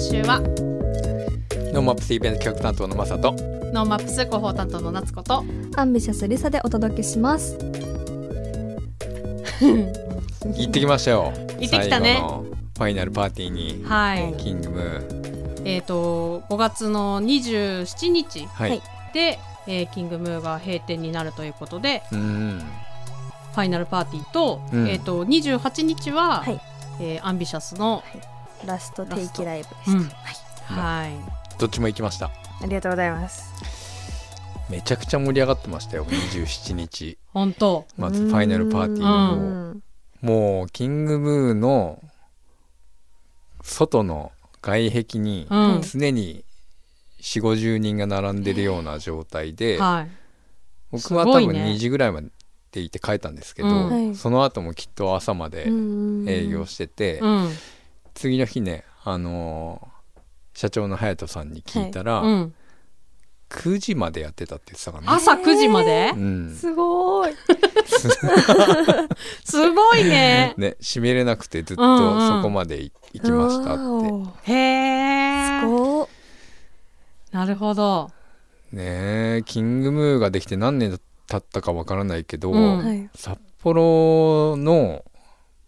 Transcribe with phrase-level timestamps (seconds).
[0.00, 0.40] 今週は？
[1.74, 3.32] NoMaps イベント企画担当のマサと。
[3.74, 5.44] NoMaps 広報担当の夏子と。
[5.76, 7.58] アンビシャスリサでお届けします。
[9.60, 11.34] 行ってきましたよ。
[11.58, 12.22] 行ってきたね。
[12.78, 13.84] ファイナルパーティーに。
[13.84, 14.34] はい。
[14.38, 15.62] キングムー。
[15.66, 18.82] えっ、と5月の27日はい、はい。
[19.12, 22.62] で、えーキングムーが閉店になるということでうん。
[23.52, 24.88] ファイナルパーティーと,、うん。
[24.88, 26.58] えー、と28日は、はい。
[27.02, 28.02] えーアンビシャスの、
[28.66, 29.92] ラスト定期ライブでした。
[29.92, 30.10] うんはい。
[30.70, 31.58] はい。
[31.58, 32.26] どっちも行きました。
[32.26, 33.50] ありがとうございます。
[34.70, 37.18] めちゃくちゃ盛り上がってましたよ27日。
[37.32, 37.86] 本当。
[37.96, 39.82] まずファイナルパーティーうの、うん。
[40.22, 42.02] もうキングムーの
[43.62, 45.82] 外の外壁にうん。
[45.82, 46.44] 常に
[47.20, 50.10] 4 5 0人が並んでるような状態で、はい。
[50.92, 51.64] 僕は多分すごいね。
[51.72, 52.22] 2時ぐらいま
[52.72, 53.90] でいて帰ったんですけど、うん。
[53.90, 54.14] はい。
[54.14, 57.48] その後もきっと朝まで営業してて、うん
[58.20, 60.00] 次の日ね、あのー
[60.52, 62.54] 社長の隼人さんに聞いたら、うん
[63.48, 65.08] 9時までやってたって言ってたからね。
[65.10, 66.12] 朝9時まで？
[66.14, 67.32] うん、すごい。
[69.44, 73.76] すごいねね閉めれなくてずっうんとうんそこまでい行きましたっ
[74.44, 74.52] て。
[74.52, 76.06] へえすごい。
[77.32, 78.10] なるほど
[78.70, 83.10] ねえキングムーができて何年経ったかわからないけど、うんはい。
[83.16, 85.04] 札幌の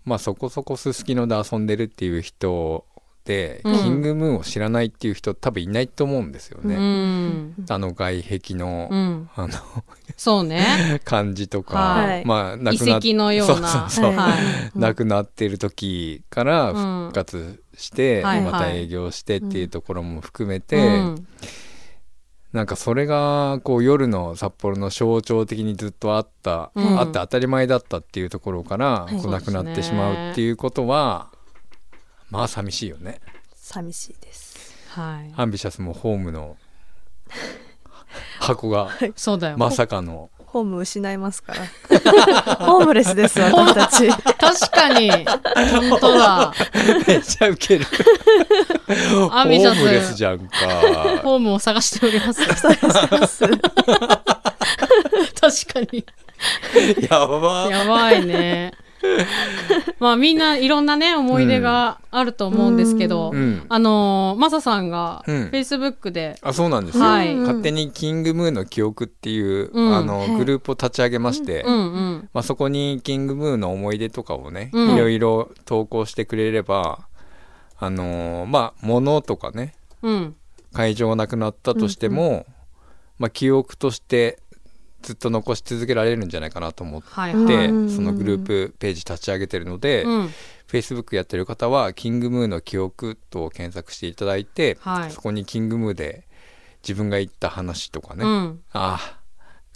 [0.04, 2.84] まあそこそこすすきので遊んでるっていう人
[3.24, 3.78] で、うん。
[3.78, 6.76] キングムーを知らないっていう人多分いないと思うんですようね。
[6.76, 7.54] ん。
[7.68, 9.30] あの外壁の、うん。
[9.34, 9.54] あの
[10.16, 11.00] そうね。
[11.04, 12.24] 感じとか、はい。
[12.24, 13.68] まあな遺くなっ跡のような。
[13.68, 14.12] そうそうそう。
[14.16, 14.34] は
[14.74, 14.78] い。
[14.78, 18.52] なくなってる時からうん復活して、はいはい。
[18.52, 21.26] また営業してっていうところも含めて、うん
[22.52, 27.00] なんかそれがこう夜の札幌の象徴的にずっとあった、うん。
[27.00, 29.16] あって当たり前だったっていうところから、はい。
[29.16, 31.30] こうなくなってしまうっていうことは
[32.30, 33.20] まあ寂しいよね。
[33.54, 34.76] 寂しいです。
[34.90, 35.32] はい。
[35.34, 36.56] アンビシャスもホームの
[38.40, 39.56] 箱がそうだよ。
[39.56, 41.64] まさかのホーム失いますから。
[42.66, 44.10] ホームレスです 私たち。
[44.10, 45.10] 確かに。
[45.10, 46.52] 本当だ。
[47.08, 47.86] めっちゃウケる。
[47.86, 49.78] ホアシャス。
[49.78, 50.56] ームレスじゃんか。
[51.22, 52.46] ホームを探しております。
[52.46, 53.48] ます。
[53.48, 53.58] 確
[55.72, 56.04] かに。
[57.10, 57.68] やば。
[57.70, 58.74] やばいね
[59.98, 63.64] まあみんないろんなね思い出があると思うんですけど、うん。
[63.68, 65.42] あのーマサさんがフうん。
[65.48, 67.34] ェイスブックで、あそうなんですよ、はい。
[67.36, 69.94] 勝手にキングムーの記憶っていう、うん。
[69.96, 70.36] あのはい。
[70.36, 72.28] グループを立ち上げまして、うんうん。
[72.32, 74.94] まあ、そこにキングムーの思い出とかをね、うん。
[74.94, 77.00] いろいろ投稿してくれれば
[77.78, 80.36] あのーまあ物とかねうん。
[80.72, 82.46] 会場がなくなったとしても、
[83.18, 84.38] まあ、記憶として
[85.02, 87.14] ずっと残し続けられるんじゃないかなと思って、そ
[88.00, 90.30] のグループページ立ち上げてるので、うん。
[90.72, 95.10] Facebook やってる方は「キングムーの記憶」と検索していただいて、はい。
[95.10, 96.26] そこにキングムーで
[96.82, 98.60] 自分が言った話とかね、うん。
[98.72, 99.18] ああ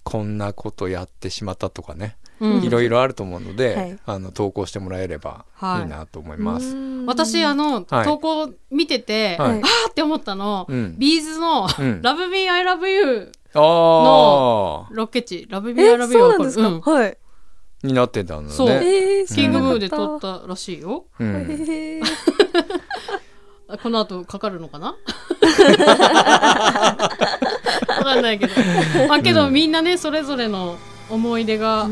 [0.04, 2.62] こんなことやってしまったとかね、うん。
[2.62, 3.98] いろいろあると思うので、はい。
[4.06, 5.82] あの投稿してもらえればはい。
[5.82, 6.75] いいなと思います。
[7.06, 8.04] 私あの、はい。
[8.04, 9.59] 投稿見てて、はい。
[9.59, 10.98] あーって思ったの、うん。
[10.98, 16.68] ビーズの「うん、 Love Me I Love You ああ」ロケ地「Love Me I え、Love そ You」うなんですか？
[16.68, 16.80] うん。
[16.80, 17.16] はい。
[17.82, 18.68] になってたんだそう。
[18.68, 18.80] ね。
[19.20, 21.04] えー、キングムーで撮ったらしいよ。
[23.82, 24.94] この後かかるのかな？
[27.88, 28.52] わかんないけど。
[29.08, 29.52] まあけど、うん。
[29.52, 30.76] みんなねそれぞれの
[31.10, 31.88] 思い出があっ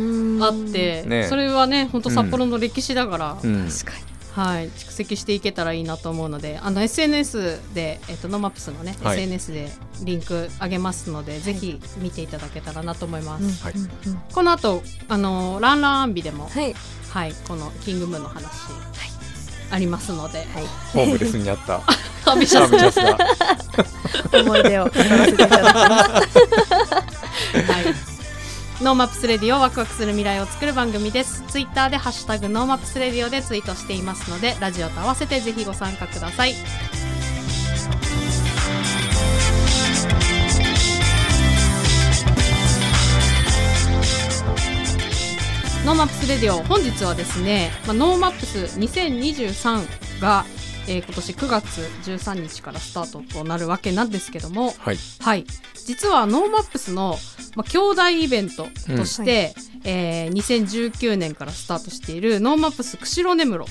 [0.73, 1.27] て、ね。
[1.29, 3.69] それはね本当札幌の歴史だから、うん。
[3.69, 4.05] 確かに。
[4.35, 9.19] はい、蓄積していけたらいいなと思うのであの SNS で、えっと NoMaps のね、はい。
[9.19, 9.69] SNS で
[10.03, 13.75] リンク上げますので、ぜひ見ていただけたらなと思います、はい。
[14.33, 16.75] この後あのランランアンビでも、はい。
[17.11, 18.45] はい、このキングムーの話、
[19.71, 20.47] ありますので、はい。
[20.93, 21.81] ホームレスにあった。
[22.31, 23.19] アンビシャスが。
[24.41, 26.39] 思い出を語らせていただきます。
[27.71, 28.14] はい。
[28.85, 31.43] NoMaps Radio、ワクワクする未来を作る番組です。
[31.49, 36.53] ツイッターでハッシュタグ NoMaps Radio でツイートしていますので、ラジオと合わせてぜひご参加ください。
[45.87, 50.45] NoMaps Radio 本日はですね、まあ、 NoMaps 2023が、
[50.89, 54.99] えー今年9月13日からスタートとなるわけなんですけども、はい。
[55.21, 55.45] はい、
[55.87, 57.17] 実は NoMaps の、
[57.57, 58.67] まあ、兄弟イベント
[58.97, 59.55] として、
[59.85, 63.67] えー2019年からスタートしている NoMaps 釧路根室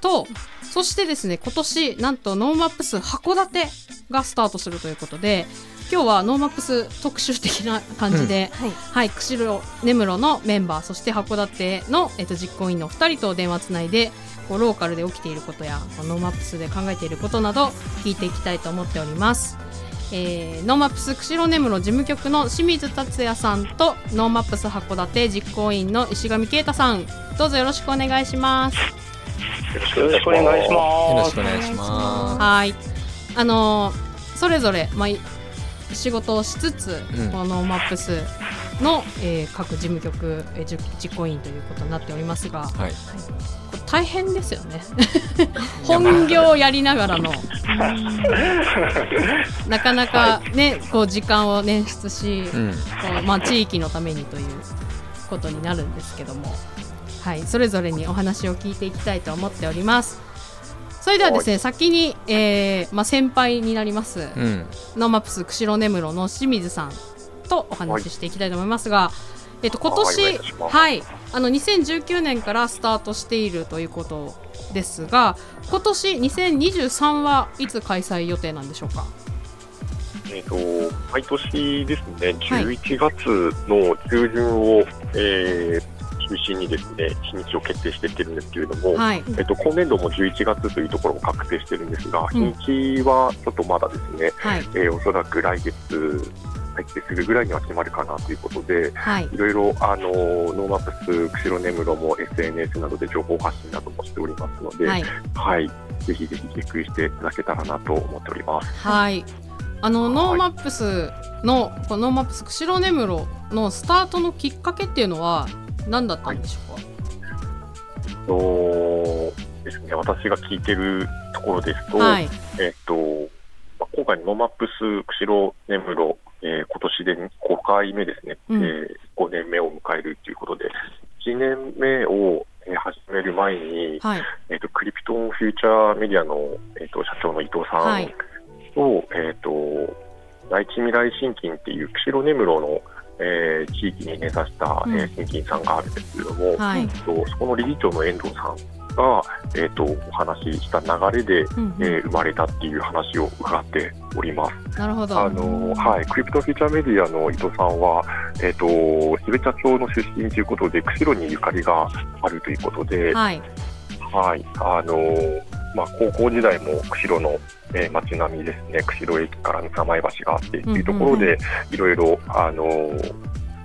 [0.00, 0.26] と
[0.62, 3.68] そしてですね今年なんと NoMaps 函館
[4.10, 5.46] がスタートするということで
[5.92, 8.70] 今日は NoMaps 特集的な感じで、はい。
[8.70, 14.10] はい、釧路根室のメンバーそして函館の、えっと、実行委員の2人と電話つないで
[14.48, 17.66] こうローカルで起きていることや NoMaps で考えていることなど
[18.04, 19.58] 聞いていきたいと思っております。
[20.12, 27.06] えー NoMaps 釧路根室事務局の清水達也さんと NoMaps 函館実行委員の石上啓太さん
[27.38, 28.76] どうぞよろしくお願いします。
[29.98, 30.70] よろしくお願いします。
[30.70, 32.74] よろしくお願いしまはい。
[33.34, 35.18] あのーそれぞれ、まあ、い
[35.92, 38.20] 仕事をしつつ、うんこの NoMaps
[38.80, 42.96] の、えー各事務局、えーじゅ実行委員ということになっておりますが、すはいこ
[43.76, 44.82] れ大変ですよね。
[45.86, 47.30] 本業やりながらの。
[49.68, 52.76] なかなかね、こう時間を捻出し、うんこ
[53.20, 54.46] うまあ、地域のためにという
[55.30, 56.52] ことになるんですけども、
[57.22, 60.20] はい、それぞれにお話を聞いていきたいと思っております。
[61.00, 64.66] それではですね、先に、えーまあ、先輩になります、うん
[64.96, 66.92] NoMaps 釧路根室の清水さん
[67.48, 69.12] とお話ししていきたいと思いますが、
[69.64, 71.02] えっと、今年はい
[71.32, 74.34] あの2019年からスタートしているということ
[74.74, 75.36] ですが
[75.70, 79.06] 今年2023はいつ開催予定なんでしょうか？
[80.30, 80.56] えっ、と
[81.12, 82.64] 毎年ですね、はい。
[82.76, 84.84] 11月の中旬を、
[85.14, 85.94] えー
[86.26, 89.22] 中心にですね日にちを決定していってるんですけれども、はい。
[89.36, 92.28] えっと今年度も11月というところも確定してるんですが、うん。
[92.28, 92.54] 日に
[92.98, 94.60] ちはちょっとまだですね、はい。
[94.60, 96.32] えーおそらく来月
[96.74, 99.28] 入ってするぐらいには決まるかなということで、はい。
[99.32, 105.04] いろいろあの NoMaps 釧路根室も SNS などで情報発信などもしておりますので、はい。
[105.34, 105.68] はい、
[106.00, 108.86] ぜひぜひチェックしていただけたらなと思っております。
[108.86, 109.24] はい。
[109.80, 110.14] あのはい。
[110.14, 111.10] NoMaps
[111.44, 115.46] のこの NoMaps 釧路根室のスタートのきっかけっていうのは
[115.88, 116.82] 何だったんでしょうか、
[118.26, 122.28] そうですね、私が聞いてるところですと、はい。
[122.58, 122.94] えっと、
[123.78, 127.30] まあ今回の NoMaps 釧路根室、えー今年で5
[127.64, 128.62] 回目ですね、うん。
[128.62, 128.86] えー
[129.16, 130.64] 5年目を迎えるということで、
[131.24, 134.22] 1年目を、えー始める前に、はい。
[134.50, 136.36] えっと、クリプトンフューチャーメディアの、
[136.80, 138.14] えっと、社長の伊藤さんと、はい。
[139.14, 139.50] えっと、
[140.50, 142.82] 大地みらい信金っていう釧路根室の、
[143.20, 144.94] えー地域に根ざした、うん。
[145.00, 146.82] えー信金さんがあるんですけれども、はい。
[146.82, 148.56] えっとそこの理事長の遠藤さん
[148.94, 149.22] が、
[149.56, 154.78] えっとお話しした流れで、うんえー生まれたっていう話を伺っております。
[154.78, 155.18] なるほど。
[155.18, 158.02] あのはい、クリプトンフューチャーメディアの伊藤さんは、
[158.42, 158.66] えっと
[159.18, 161.88] 標茶町の出身ということで、釧路にゆかりが
[162.22, 163.42] あるということで、はい。
[164.12, 164.96] はい、あの
[165.74, 167.38] まあ、高校時代も釧路の、
[167.74, 171.36] えー街並みですね、釧路駅から幣舞橋があってっていうところうんで、
[171.72, 172.64] いろいろ、あの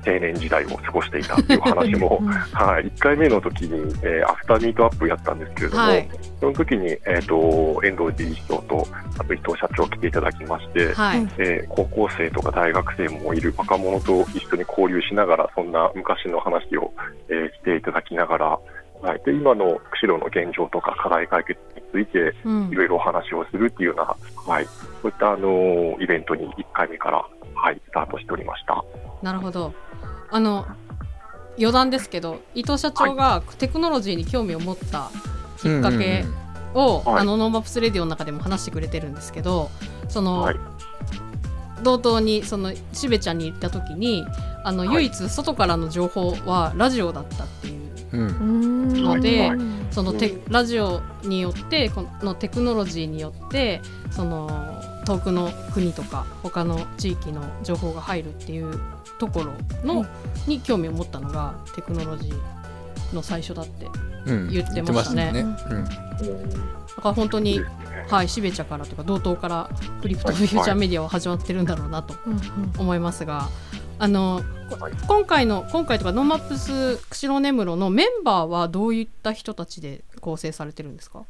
[0.06, 2.22] 青年時代を過ごしていたっていう話も、
[2.54, 6.10] はい、1回目の時に、えーアフターミートアップやったんですけれども、はい。
[6.40, 8.88] その時に、えー、と遠藤理事長と
[9.18, 11.28] あと伊藤社長来ていただきまして、はい。
[11.38, 16.92] えー高校生とか大学生もいる若者と一緒に交流しながらそんな昔の話を、
[17.30, 18.60] えーしていただきながら、
[19.02, 22.70] はい、で今の釧路の現状とか課題解決についてうん。
[22.70, 24.16] いろいろお話をするっていうような、
[24.54, 24.66] はい、
[25.02, 27.26] そういった、あのーイベントに1回目から、
[27.56, 28.84] はい、スタートしておりました。
[29.22, 29.74] なるほど。
[30.32, 30.68] あの
[31.58, 35.10] 余談ですけど伊藤社長がテクノロジーに興味を持った
[35.58, 36.26] きっかけ
[36.74, 37.22] を、はい。
[37.22, 39.70] あの NoMaps Radio の中でも話してくれてるんですけど
[40.10, 40.56] その、はい。
[41.84, 44.26] 道東にそのしべちゃんに行った時に
[44.64, 44.96] あの、はい。
[44.96, 49.60] 唯一外からの情報はラジオだったっていううんうんので、はい。
[49.92, 54.50] そのテうラジオによってこのテクノロジーによってその
[55.06, 58.80] 遠くの国とか他の地域の情報が入るっていう
[59.18, 60.06] ところの、
[60.48, 63.88] に興味を持ったのがテクノロジーの最初だって
[64.26, 64.50] うん。
[64.50, 65.34] 言ってましたね。
[66.96, 67.62] だから本当に
[68.10, 69.70] はいしべちゃからとか同等から
[70.02, 72.16] クリプトンフューチャーメディアは始まってるんだろうなと
[72.78, 73.50] 思いますが。
[74.00, 74.94] あのこはい。
[75.08, 81.24] 今回の今回とか NoMaps 釧路根室のメンバーはどういった人たちで構成されてるんですか？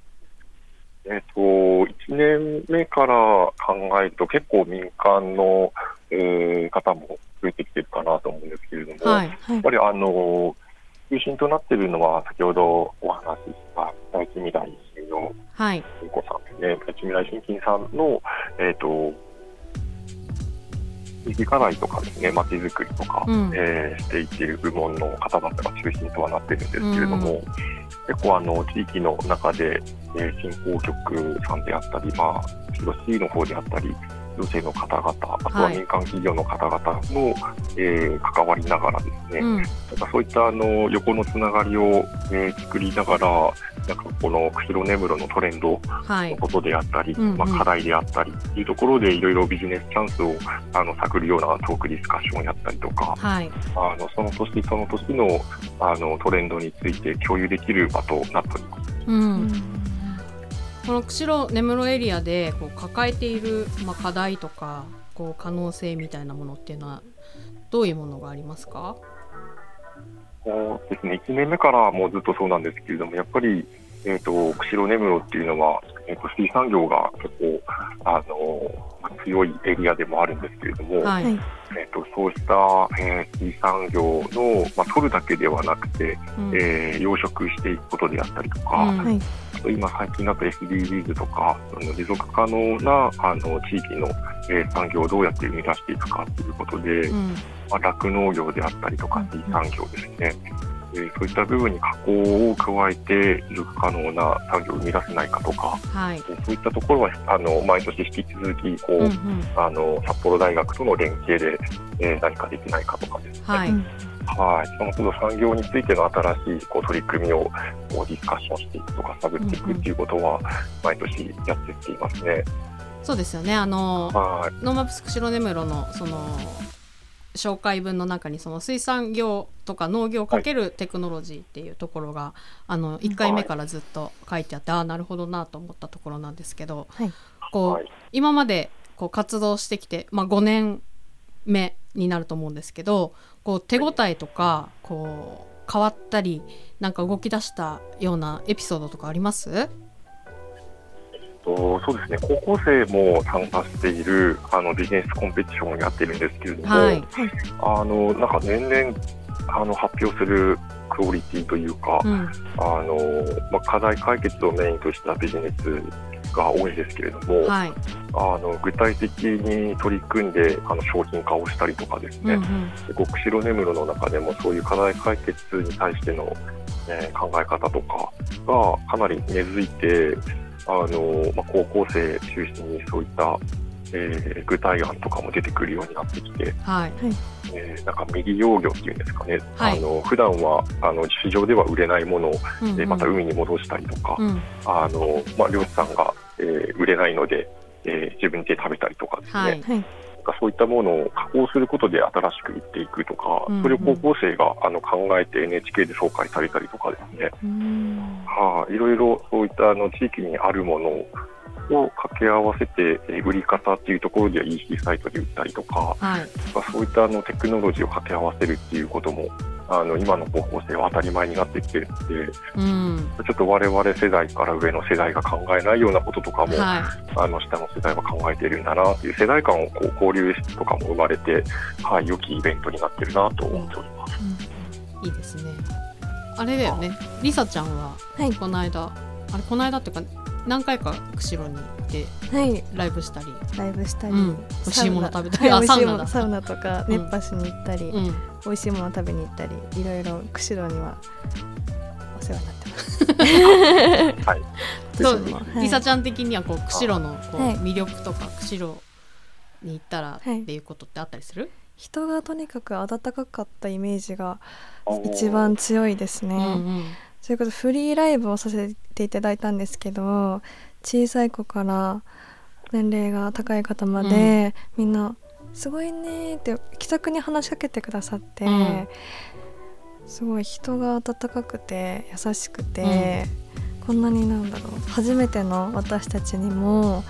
[1.06, 3.16] えっと、1年目から
[3.66, 5.74] 考えると結構民間の、
[6.12, 10.56] えー方も増えてきてるかなと思うんですけれども、はいやっぱりあの
[11.10, 15.84] 中心となっているのは先ほどお話しした第一未来新のはい。
[16.02, 18.22] 金子さんですね、第一未来新金さんの、
[18.60, 19.14] えっと
[21.26, 23.52] 地域課題とかですね、まちづくりとか、うん。
[23.54, 27.44] えーしていっている部門の方々が中心とはなっているんですけれども、う
[28.08, 29.82] 結構あの地域の中で、
[30.18, 33.96] えー振興局さんであったり、まあ、広市の方であったり、
[34.40, 35.78] 行政の方々、あとははい。
[35.78, 36.80] 民間企業の方々
[37.12, 37.36] の、
[37.78, 39.56] えー関わりながらですね、うん。
[39.58, 43.28] なんかそういったあの横のつながりを、えー作りながら、
[43.88, 46.32] なんかこの釧路根室のトレンドはい。
[46.32, 47.38] のことであったり、うんうん。
[47.38, 50.34] まあ、課題であったりっていうところでいろいろビジネスチャンスを
[50.74, 53.52] あの探るようなトークディスカッションをやったりとか、はい。
[53.76, 55.42] あのその年その年の
[55.80, 58.90] あのトレンドについて共有できる場となっております。
[59.08, 59.52] うん
[60.90, 67.04] この釧路根室エリアでこう抱えている、まあ、課題とかこう可能性みたいなものっていうのは
[67.70, 68.96] どういうものがありますか？
[70.44, 73.68] そうですね、1年目からもうずっとそうなんですけれども、やっぱり、
[74.04, 75.80] えー、と釧路根室っていうのは、
[76.10, 77.62] えー、と水産業が結構
[78.04, 81.40] あのまあ強いエリアでもあるんですけれども、はい、はい。
[81.78, 82.54] えー、とそうした、
[83.00, 86.56] えー水産業の、まあ、取るだけではなくて、うん。
[86.56, 88.98] えー養殖していくことであったりとか、うん。
[88.98, 89.20] はい。
[89.56, 94.08] あと今最近だと SDGs とか、その持続可能なあの地域の、
[94.50, 97.28] えー産業をどうやって生み出していくかということで、うん。
[97.70, 99.40] まあ、酪農業であったりとかうん。
[99.40, 102.12] 水産業ですね、えーそういった部分に加工
[102.52, 106.18] を加えて持続可能な産業を生み出せないかとか、はい。
[106.18, 109.44] えーそういったところはあの毎年引き続きこう、うんうん。
[109.56, 111.58] あの札幌大学との連携で、
[112.00, 113.70] えー何かできないかとかですね、はい。
[113.70, 113.86] うん。
[114.38, 117.52] はい、その都度産業についての新しいこう取り組みを
[117.90, 120.40] こうディスカッションしていくとか探っていくっていうことは
[120.84, 122.44] 毎年やっていっていますね。
[123.02, 123.56] そうですよね。
[123.56, 124.64] あのはい。
[124.64, 126.38] ノーマップス釧路根室のその
[127.36, 132.34] 紹介文の中にその水産業とか農業かけるテクノロジーっていうところが、
[132.68, 137.14] あの1回目からずっと書いてあって、ああなるほどなと思ったところなんですけど、はい。
[137.52, 137.92] こう、はい。
[138.12, 140.82] 今までこう活動してきて、まあ、5年
[141.46, 146.42] 目になると思うんですけどこう手応えとかこう変わったり
[146.80, 149.70] なんか動き出したようなエピソードとかあります？
[151.44, 152.18] とそうですね。
[152.22, 157.04] 高校生も参加しているあのビジネスコンペティションをやってるんですけれども、はい、
[157.62, 158.98] あのなんか年々
[159.48, 160.58] あの発表する
[160.90, 162.30] クオリティというか、うん。
[162.58, 162.96] あの
[163.52, 165.82] まあ、課題解決をメインとしたビジネス
[166.36, 167.74] が多いですけれども、はい。
[168.14, 172.88] あの具体的に取り組んであの商品化をしたりとかですね、うんうん。
[172.88, 176.36] でこう釧路根室の中でもそういう課題解決に対しての、
[176.90, 178.12] えー考え方とか
[178.48, 180.18] がかなり根付いて
[180.70, 183.38] あの、まあ、高校生中心にそういった、
[183.92, 186.92] えー具体案とかも出てくるようになってきて、はい。
[187.54, 189.78] えーなんか未利用魚っていうんですかね、はい。
[189.80, 192.82] あの普段はあの市場では売れないものを、うんうん。
[192.82, 194.42] えーまた海に戻したりとか、うん。
[194.66, 197.50] あのまあ、漁師さんが、えー売れないので、
[197.86, 199.86] えー自分で食べたりとかですね、はい
[200.20, 208.26] はいなんかそういったものを加工することで新しく売っていくとか、うんうんそれを高校生があの考えて NHK で紹介されたりとかですね、うん。
[208.26, 211.08] はい、いろいろそういったあの地域にあるものを
[211.70, 216.22] 掛け合わせて、えー売り方っていうところでは EC サイトで売ったりとか、はい。
[216.54, 219.28] まあそういったあのテクノロジーを掛け合わせるっていうことも
[219.68, 222.16] あの今の高校生は当たり前になってきてるので、
[222.56, 223.10] うん。
[223.18, 226.84] ちょっと我々世代から上の世代が考えないようなこととかも、はい。
[227.16, 231.44] あの下の世代は考えているんだなという世代間をこう交流とかも生まれて、
[231.84, 234.20] はい、良きイベントになってるなと思っております。
[235.04, 235.52] いいですね。
[236.36, 236.92] あれだよね。
[237.22, 238.34] りさちゃんははい。
[238.34, 238.92] この間、
[239.34, 240.02] あれこの間っていうか
[240.48, 242.06] 何回か釧路に行って
[242.36, 242.64] はい。
[242.74, 244.38] ライブしたり、ライブしたり、うん。
[244.38, 245.52] 美味しいもの食べたり。
[245.52, 245.92] あサウナだ。
[245.92, 246.98] ものサウナとかうん。
[246.98, 250.98] 熱波しに行ったり、うん、美味しいもの食べに行ったりいろいろ釧路には
[252.20, 253.06] お世話になってます。
[254.26, 254.42] はい。
[255.02, 255.38] そう私も。
[255.38, 255.64] はい。
[255.64, 257.58] りさちゃん的にはこう釧路のこうはい。
[257.58, 258.80] 魅力とか釧路
[259.64, 261.52] に行ったらっていうことってあったりする？
[261.76, 264.40] 人がとにかく温かかったイメージが
[265.06, 266.36] 一番強いですね。
[266.36, 266.46] うんう
[266.80, 266.84] ん
[267.22, 270.42] それこそフリーライブをさせていただいたんですけど
[270.84, 272.02] 小さい子から
[272.72, 275.16] 年齢が高い方まで、みんな
[275.54, 278.88] 「すごいね」って気さくに話しかけてくださって、うん。
[280.06, 283.26] すごい人が温かくて優しくて、
[283.86, 287.04] こんなになんだろう初めての私たちにも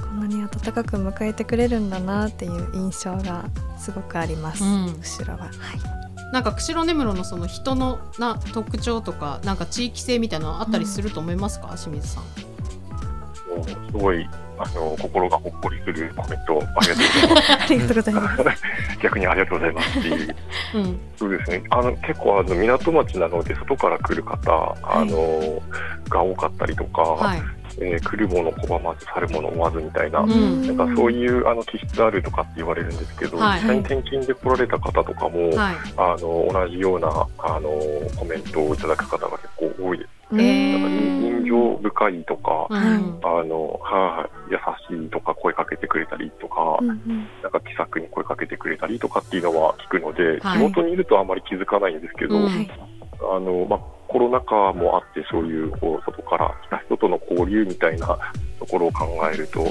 [0.00, 3.44] こんなに温かく迎えてくれるんだなっていう印象が
[3.78, 4.86] すごくあります、うん。
[5.00, 5.38] 後ろは。
[5.38, 12.24] はいなんか釧路根室のその人のな特徴とかなんか地域性みたいなのあったりすると思いますか、清水さん。
[13.56, 14.28] もうすごい
[14.58, 18.62] あの心がほっこりするコメント ありがとうございます。
[19.02, 20.36] 逆にありがとうございますっていう。
[20.74, 21.62] うんそうですね。
[21.70, 25.62] あの結構あの港町なので外から来る方、あの
[26.08, 27.42] が多かったりとか、はい。
[27.78, 30.20] えー来るもの拒まず去るもの追わずみたいな。
[30.20, 35.76] うんなんかそういうあの気質あるとかって言われるんですけど、はい実際に転勤で来られた方とかも、はい。
[35.96, 37.70] あの同じようなあの
[38.16, 40.10] コメントをいただく方が結構多いです。
[40.32, 58.18] えーなんか人情深いとか、うんあのはい、優しいとか声かけてくれたりとか、うんうんなんか気さくに声かけてくれたりとかっていうのは聞くので、はい地元にいるとあまり気づかないんですけど、あのまあ、コロナ禍もあってそういうこう外から来た人との交流みたいな
[58.58, 59.66] ところを考えると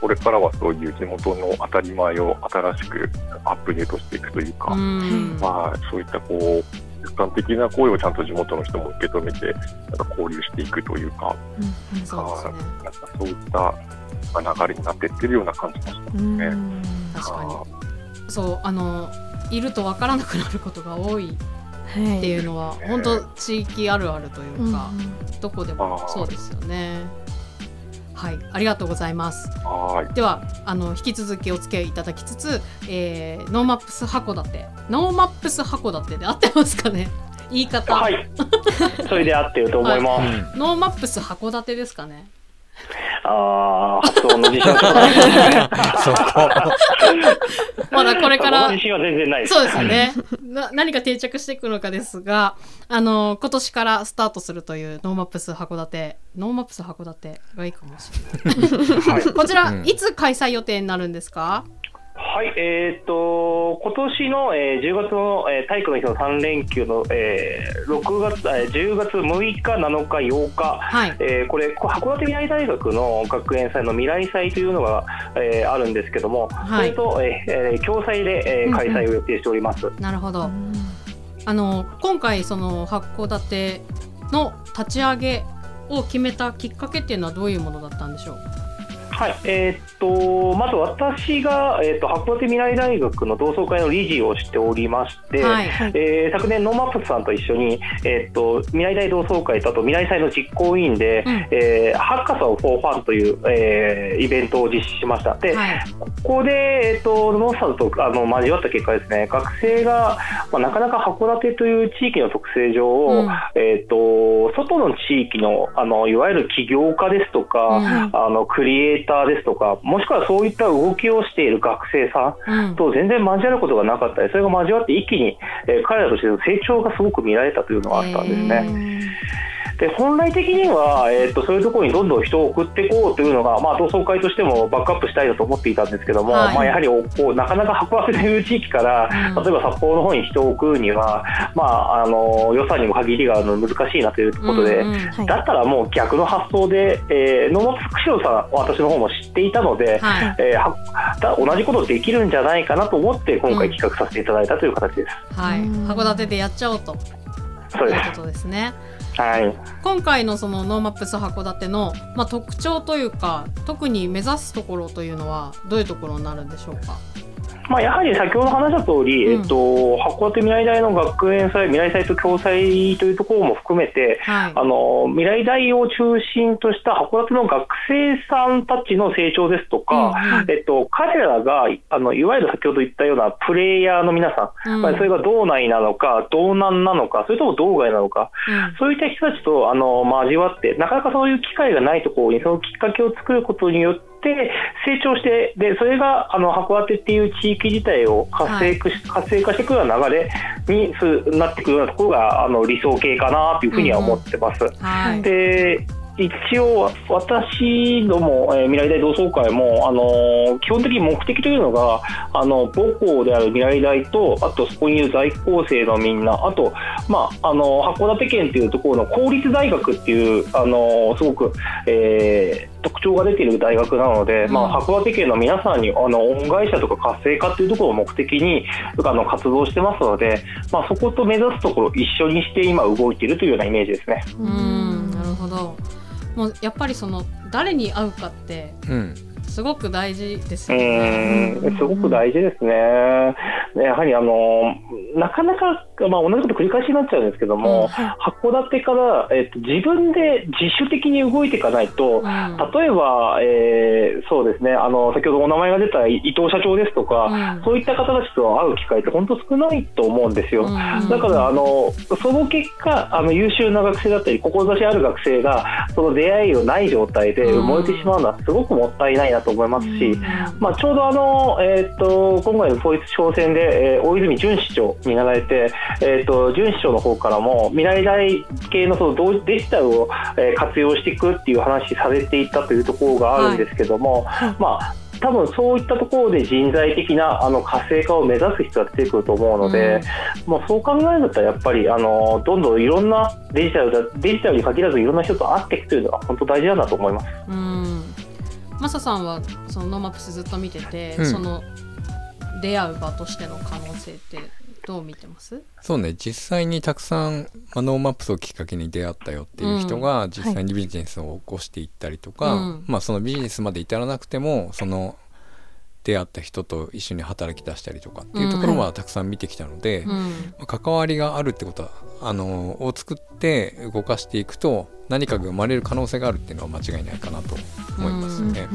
[0.00, 3.10] これからはそういう地元の当たり前を新しく
[3.44, 5.38] アップデートしていくというか、うん。
[5.40, 6.64] まあ、そういったこう、
[7.04, 9.54] 客観的な声をちゃんと地元の人も受け止めて、なん
[9.96, 11.98] か交流していくというか、うん。
[11.98, 12.06] うん。
[12.06, 12.58] そうね。
[12.82, 13.74] なんかそういった
[14.34, 16.46] まあ流れになっていってるような感じがしますね。
[16.46, 16.82] うん。
[17.14, 18.30] 確かに。
[18.30, 19.10] そうあの
[19.50, 21.36] いるとわからなくなることが多い
[21.94, 24.90] っていうのは本当地域あるあるというか、
[25.40, 27.00] どこでもそうですよね。
[28.14, 29.48] はい、ありがとうございます。
[29.64, 30.14] はい。
[30.14, 37.08] ではあの引き続きお付き合いいただきつつ、えー NoMaps 函館 NoMaps 函館で合ってますかね？
[37.50, 38.30] 言い方、はい。
[39.08, 40.18] それで合ってると思いま
[40.52, 40.58] す。
[40.58, 42.26] NoMaps 函館ですかね？
[43.26, 45.68] ああ、発音の自信はちょっとないですね。
[46.04, 46.50] そこ。
[47.90, 49.54] まだこれから自信は全然ないです。
[49.54, 50.12] そうですよね。
[50.42, 52.56] な何が定着していくのかですが、
[52.88, 58.10] あの今年からスタートするという NoMaps 函館、 NoMaps 函館がいいかもし
[58.44, 59.00] れない。
[59.00, 59.24] はい。
[59.32, 61.64] こちら、うんいつ開催予定になるんですか？
[62.26, 71.16] はい、えっ、と、今年の、えー10月の、えー体育の日の3連休の、えー6月、えー10月6日、7日、8日、はい。
[71.20, 75.04] えーこれ、こ函館未来大学の学園祭の未来祭というのが、
[75.36, 79.90] えーあるんですけども、はいそれと、えーえー共催で、えー開催を予定しております。
[80.00, 80.44] なるほど。
[80.44, 80.72] うん
[81.46, 83.80] あの今回その函館
[84.32, 85.42] の立ち上げ
[85.90, 88.36] を決めたきっかけっていうのはどういうものだったんでしょう？
[89.14, 95.66] はい、えーっとまず私が、えーっとはこだて未来大学の同窓会の理事をしておりまして、はい。
[95.94, 105.34] えー昨年、 NoMaps さんと一緒に、えーっと未来大同窓会とあと未来祭の実行委員で、うんえーハッカソン・フォー・ファンという、えーイベントを実施しました。
[105.36, 105.84] で、はい。
[105.98, 106.50] ここで、
[106.94, 110.18] えーっとノーさんとあの交わった結果ですね、学生が、
[110.52, 122.36] まあ、なかなか函館という地域の特性上、うんえーっと外の地域のあのいわゆる起業家ですとか、うんあのクリエイターですとか、もしくはそういった動きをしている学生さ
[122.70, 122.76] ん。
[122.76, 125.38] と全然交わることがなかったり、それが交わって一気に、
[125.68, 128.64] えー彼らとしての成長がすごく見られたというのがあったんですね。
[129.78, 144.80] で本来的には、えー、とそういうところにどんどん人を送っていこうというのが、まあ、同窓会としてもバックアップしたいなと思っていたんですけども、はいまあ、やはりおこうなかなか函館という地域から、うん例えば札幌の方に人を送るには、まあ、あの予算にも限りがあるので難しいなということで。
[144.80, 150.36] うんうんはいだったらもう逆の発想で、えー、野本釧路さん、私の方も知っていたので、はい。
[150.38, 150.76] えーは
[151.20, 155.40] だ同じことできるんじゃないかなと思って、今回企画させていただいたという形です。
[155.40, 155.60] はい。
[155.60, 156.96] うん函館でやっちゃおうと
[157.78, 157.98] そうです。
[158.00, 158.72] いうことですね。
[159.16, 159.54] はい。
[159.82, 166.96] 今回のその NoMaps 函館の、まあ、特徴というか特に目指すところというのはどういうところになるんでしょうか？
[167.68, 169.40] まあ、やはり先ほど話した通り、うん。
[169.40, 169.54] えっと、
[169.96, 174.52] 函館未来大の学園祭、未来祭と共催というところも含めて、はい。
[174.54, 180.50] あの未来大を中心とした函館の学生さんたちの成長ですとか、うんうん。
[180.50, 184.82] えっと、彼らがあのいわゆる先ほど言ったようなプレイヤーの皆さん、うん。
[184.82, 188.76] まあそれが道内なのか、道南なのか、それとも道外なのか、うん。
[188.78, 194.13] そういった人たちとあの交わって、なかなかそういう機会がないところに、そのきっかけを作ることによって、
[194.84, 200.30] 成長して、でそれがあの函館っていう地域自体を活性化し、活性化していくような流れ
[200.68, 204.64] にすなっていくようなところがあの理想形かなというふうには思ってます。
[204.80, 212.00] はいで一応、私ども、えー未来大同窓会も、あのー基本的に目的というのが、
[212.32, 216.72] あの母校である未来大と、あとそこにいる在校生のみんな、あと、
[217.08, 221.52] まああの函館県というところの公立大学っていう、あのーすごく、
[221.86, 228.66] えー特徴が出ている大学なので、まあ、函館県の皆さんにあの恩返しだとか活性化というところを目的に
[229.02, 234.22] あの活動してますので、まあ、そこと目指すところを一緒にして今動いているというようなイメージですね。
[234.38, 235.76] うんなるほど
[236.34, 239.33] もうやっぱりその誰に会うかってうん。
[239.48, 241.56] すごく大事ですね。
[241.78, 242.70] すごく大事ですね。
[243.74, 244.74] ねやはりあの
[245.14, 252.24] なかなか、まあ、同じこと繰り返しになっちゃうんですけども、函館から、えっと、自分で自主的に動いていかないと、うん。
[252.24, 257.62] 例えば、えーそうですねあの、先ほどお名前が出た伊藤社長ですとか、うん。
[257.64, 260.64] そういった方たちと会う機会って本当少ないと思うんですよ。
[260.64, 261.08] うん。
[261.08, 270.18] だからあのその結果あの優秀な学生だったり志ある学生がその出会いをない状態で埋もれてしまうのはすごくもったいないなと思いますし、
[270.58, 284.24] まあ、ちょうどあの、えー、と今回の統一地方選で、えー大泉潤市長になられて、えー、と潤市長の方からも未来大系のその同デジタルを、えー活用していくっていう話されていたというところがあるんですけども、
[284.58, 284.94] まあ
[285.24, 290.02] 多分そういったところで人材的なあの活性化を目指す人が出てくると思うので、
[290.46, 297.26] もうそう考えるんだったらやっぱりあのどんどんいろんなデジタルだデジタルに限らずいろんな人と会っていくというのが本当大事だなと思います。
[297.48, 298.03] うん
[298.84, 301.26] マサさんはその NoMaps ずっと見てて、うん。
[301.26, 301.62] その
[302.60, 304.38] 出会う場としての可能性って
[304.86, 305.62] どう見てます？
[305.80, 315.16] そうね実際にたくさん、まあ、 NoMaps をきっかけに出会ったよっていう人が実際にビジネスを起こしていったりとか、うんまあそのビジネスまで至らなくてもその
[316.04, 320.10] 出会った人と一緒に働き出したりとかっていうところはたくさん見てきたので、うん。
[320.58, 321.90] まあ関わりがあるってことは
[322.24, 327.56] あのを作って動かしていくと何かが生まれる可能性があるっていうのは間違いないかなと
[327.98, 328.68] 思いますね。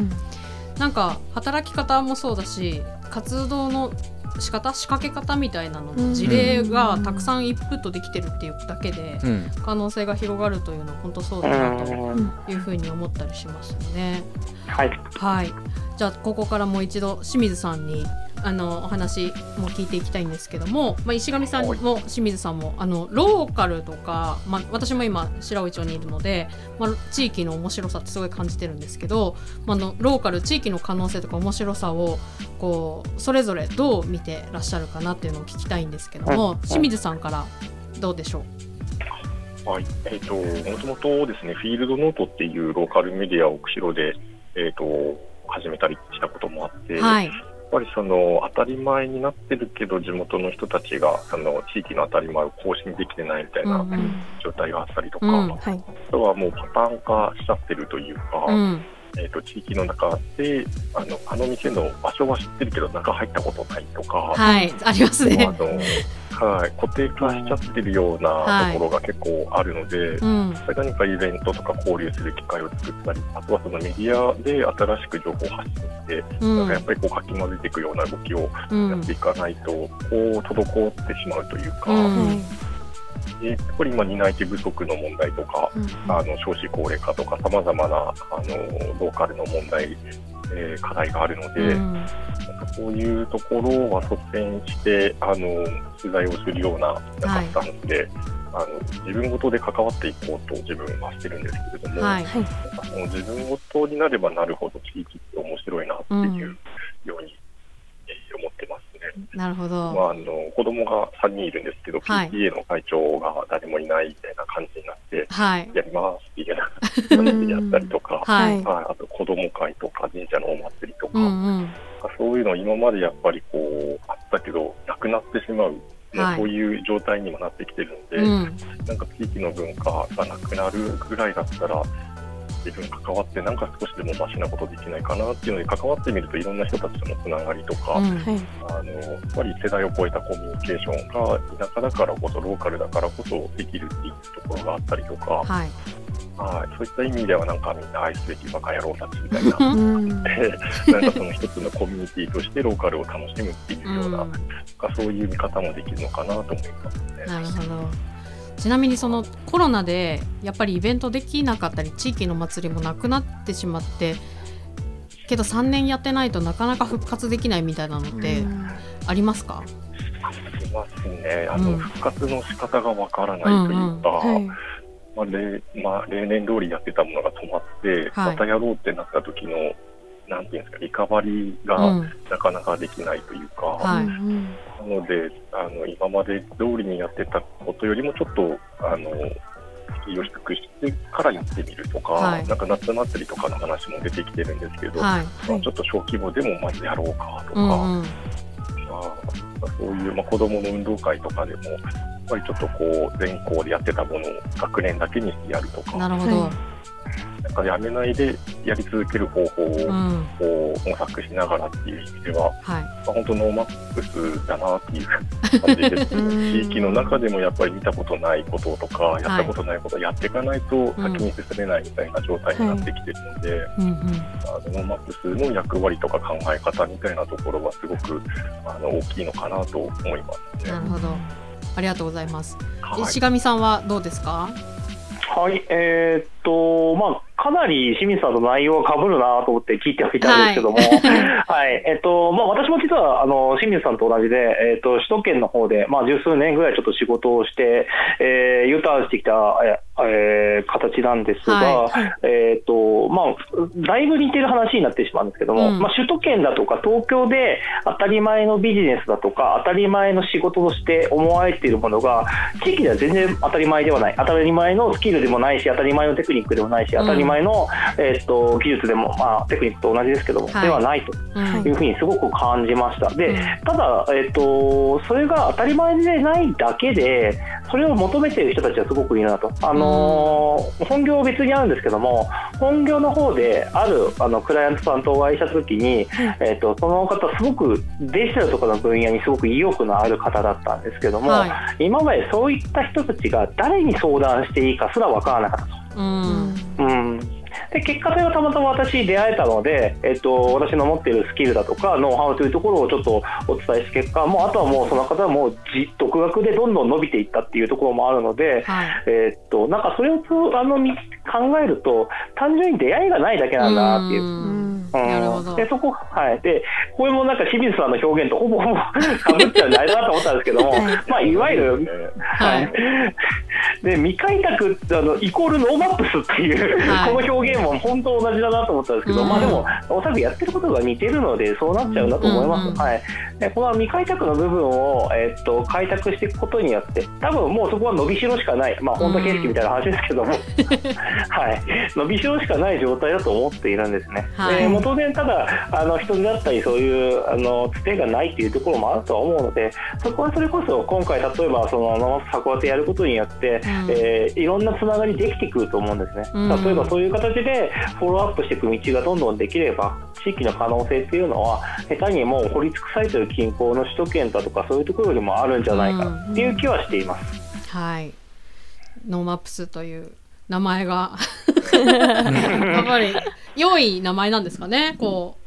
[0.77, 3.91] なんか働き方もそうだし活動の
[4.39, 11.91] 仕方仕掛け方みたいなのの事例がたくさんインプットできてるっていうだけでうん可能性が広がるというのは本当そうだなと
[12.49, 14.23] いうふうに思ったりしますよね。
[14.67, 14.99] はい。
[15.15, 15.53] はい、
[15.97, 18.05] じゃあここからもう一度清水さんに
[18.43, 26.47] あのお話も聞いていきたいんですけども、まあ、石上さんも清水さんもあのローカルとか、まあ、私も今白老町にいるので、
[26.79, 32.17] まあ、地域の面白さってすごい感じてるんですけど、まあ、あのローカル地域の可能性とか面白さを
[32.59, 37.45] こうそれぞれどう見てらっしゃるかなっていうのを聞きたいんですけども清水さんから
[37.99, 38.43] どうでしょ
[39.65, 44.15] はい、えっ、と、もともとですね、フィールドノートっていうローカルメディアを釧路で、
[44.55, 44.83] えっ、と、
[45.47, 47.31] 始めたりしたこともあって、うはい、
[47.71, 54.11] ぱりその当たり前になってるけど、地元の人たちがその地域の当たり前を更新できてないみたいなうんうん。
[54.43, 55.83] 状態があったりとか、うんはい。
[55.87, 58.81] あとはもうパターン化しちゃってるというか、うん
[59.17, 65.45] えー、と地域の中であのあの店の場所は知ってるけど中入ったことないとか、はい、ありますね。
[65.45, 65.63] あ。
[65.63, 65.79] の
[66.39, 70.53] はい、固定化しちゃってるようなところが結構あるので、うん。
[70.75, 76.57] 何かイベントとか交流する機会を作ったりあとはそのメディアで新しく情報を発信して、うん。
[76.59, 82.41] なんかやっぱりこうかき混ぜていくような動きをうんやっていかないと、こう滞ってしまうというか、うん
[83.41, 85.71] でやっぱり今担い手不足の問題とか、
[86.07, 88.57] あの少子高齢化とかさまざまなあの
[88.99, 89.97] ローカルの問題、
[90.53, 91.93] えー課題があるので、うん。
[91.93, 92.05] なん
[92.59, 95.63] かそういうところは率先してあの
[95.97, 98.09] 取材をするようななんかスタンスで、
[98.51, 98.67] あの
[99.05, 102.23] 自分ごとで関わっていこうと自分はしてるんですけれども、はい。
[102.23, 102.49] なんか
[102.83, 106.57] その自分ごとになればなるほど地域って面白いなっていう
[107.05, 107.37] ように、
[108.07, 108.79] えー思ってます。
[108.79, 108.88] ね。
[109.33, 109.93] なるほど。
[109.93, 115.69] まあ、あの子供が3人いるんですけど、はい PTA の会長が誰もいないみたいな感じになって、はい。
[115.73, 118.63] やりますっていうような感じでやったりとか、はい。
[118.63, 121.69] はい、あと子供会とか神社のお祭りとか、うんうん。
[122.17, 125.73] そういうの今までやっぱりこうあったけどなくなってしまう、
[126.13, 128.85] もはいうそういう状態にもなってきてるので、うん。
[128.85, 131.83] なんか地域の文化がなくなるぐらいだったら
[132.65, 138.39] 自分関わってなんか少しでもマシなことできないかなっていうので関わってみるといろんな人たちとのつながりとか、うんはい。
[138.69, 145.69] あのやっぱり世代を超えたコミュニケーションが田舎だからこそローカルだからこそできるっていうところがあったりとか、はい。
[146.37, 150.23] はい、そういった意味ではなんかみんな愛すべきバカ野郎たちみたいな うん。
[150.23, 154.31] で なんかその一つのコミュニティとしてローカルを楽しむっていうような、うん
[154.79, 157.25] なんかそういう見方もできるのかなと思いますね。
[157.25, 158.08] なるほど。
[158.59, 164.15] ちなみにそのコロナでやっぱりイベントできなかったり地域の祭りもなくなってしまって
[165.27, 168.43] けど3年やってないとなかなか復活できないみたいなのって
[169.05, 169.63] ありますか、
[170.23, 171.47] ありますね。
[171.49, 174.45] あの、うん復活の仕方がわからないというか、はい。
[175.15, 179.51] まあ例まあ、例年通りやってたものが止まって、はいまたやろうってなった時の
[180.29, 182.13] なんていうんですかリカバリーうがん。
[182.29, 184.05] なかなかできないというか、はい。
[184.05, 189.11] うんなのであの今まで通りにやってたことよりもちょっとあの
[190.05, 192.47] 敷居を低くしてからやってみるとか、はい。
[192.47, 195.25] なんか夏祭りとかの話も出てきてるんですけど、はい。
[195.49, 198.03] まあ、ちょっと小規模でもまずやろうかとか、うんうん。
[198.03, 198.07] ま
[198.99, 201.81] あ、そういう、まあ、子どもの運動会とかでもやっ
[202.29, 204.21] ぱりちょっとこう全校でやってたものを
[204.57, 205.97] 学年だけにしてやるとか。
[205.97, 206.51] なるほど、は
[207.49, 212.83] なんかやめないでやり続ける方法を模索しながらっていう意味では、はい。
[212.83, 215.07] まあ、本当 NoMaps だなっていう
[215.61, 216.29] 感じです うん。
[216.29, 223.93] 地域の中でもやっぱり見たことないこととか、やったことないことをやっていかないと先に進めないみたいな状態になってきてるので、うんうん。
[224.73, 228.21] NoMaps の役割とか考え方みたいなところはすごく
[228.65, 230.71] あの大きいのかなと思いますね。
[230.71, 231.07] なるほど。
[231.75, 233.01] ありがとうございます、はい。
[233.03, 234.49] 石上さんはどうですか？
[235.35, 240.77] はい、えーっと、まあ、かなり清水さんと内容が被るなと思って聞いてはいたんですけども、
[241.47, 247.87] はい、えっと、まあ、私も実は、あの、清水さんと同じで、えっと、首都圏の方で、まあ、十数年ぐらいちょっと仕事をして、
[248.19, 251.89] えー、U ターンしてきた、ええー形なんですが、は
[252.23, 253.35] えっと、まあ、
[253.75, 255.79] だいぶ似てる話になってしまうんですけども、うん。
[255.79, 262.25] まあ、首都圏だとか東京で当たり前のビジネスだとか、当たり前の仕事として思われているものが、
[262.63, 270.63] 地域では全然当たり前ではない、当たり前のスキルでもないし、当たり前のテクニックでもないし、当たり前前の、えー、と技術でも、まあ、テクニックと同じですけども、はい。
[270.63, 271.67] ではないとうん。
[271.67, 273.09] いうふうにすごく感じました。
[273.09, 273.35] でうん。
[273.65, 277.39] ただ、えー、とそれが当たり前でないだけで
[277.69, 282.27] それを求めている人たちはすごくいるなと、あのー本業別にあるんですけども
[282.59, 286.07] 本業の方であるあのクライアントさんとお会いした時に、
[286.39, 291.47] えー、とその方すごくデジタルとかの分野にすごく意欲のある方だったんですけども、は
[291.79, 291.85] い。
[291.85, 295.79] 今までそういった人たちが誰に相談していいかすら分からなかったと。
[295.95, 296.55] うん。
[296.77, 297.39] うん。
[297.71, 309.03] で結果それがたまたま私に出会えたので、えっと、私の持っているスキルだとかノウハウというところをちょっとお伝えした結果もうあとはもうその方はもうじ独学でどんどん伸びていったっていうところもあるので、はい。
[309.07, 310.25] えっとなんかそれをつ
[310.55, 314.23] あのみ考えると単純に出会いがないだけなんだなっていう。
[314.23, 315.55] うん。
[315.55, 316.41] でそこはい。
[316.41, 316.63] で
[316.97, 318.75] これもなんか清水さんの表現とほぼほぼ
[319.21, 320.73] かぶっちゃうんであれだなと思ったんですけども、
[321.07, 322.73] まあいわゆるはい、
[323.83, 327.13] で未開拓あのイコールノーマップスっていう、はい。
[327.13, 329.29] この表現も本当同じだなと思ったんですけど、うん。
[329.29, 333.01] まあでもおそらくやってることが似てるのでそうなっちゃうんだと思います、うんうんはい、
[333.39, 338.77] でこの未開拓の部分を、えっと開拓していくことによって多分もうそこは伸びしろしかない。
[338.81, 340.31] まあ本田圭佑みたいな話ですけども、
[341.29, 341.61] はい、
[341.95, 344.63] 伸びしろしかない状態だと思っているんですね、はい。
[344.63, 349.71] でもう当然ただあの人手だったりそういうあのつてがないっていうところもあるとは思うので
[350.03, 356.63] そこはそれこそ今回例えばそのノー函館やることによって、えーいろんなつながりできてくると思うんですね、うん。
[356.63, 367.69] 例えばそういう形でフォローアップしていく道がどんどんできれば地域の可能性っていうのは下手にもう掘り尽くされてる近郊の首都圏だとかそういうところよりもあるんじゃないかっていう気はしています。
[367.69, 368.11] はい。
[369.07, 370.11] NoMaps という
[370.47, 371.11] 名前が。
[371.73, 373.13] やっぱり
[373.55, 374.95] 良い名前なんですかね。
[374.99, 375.37] こ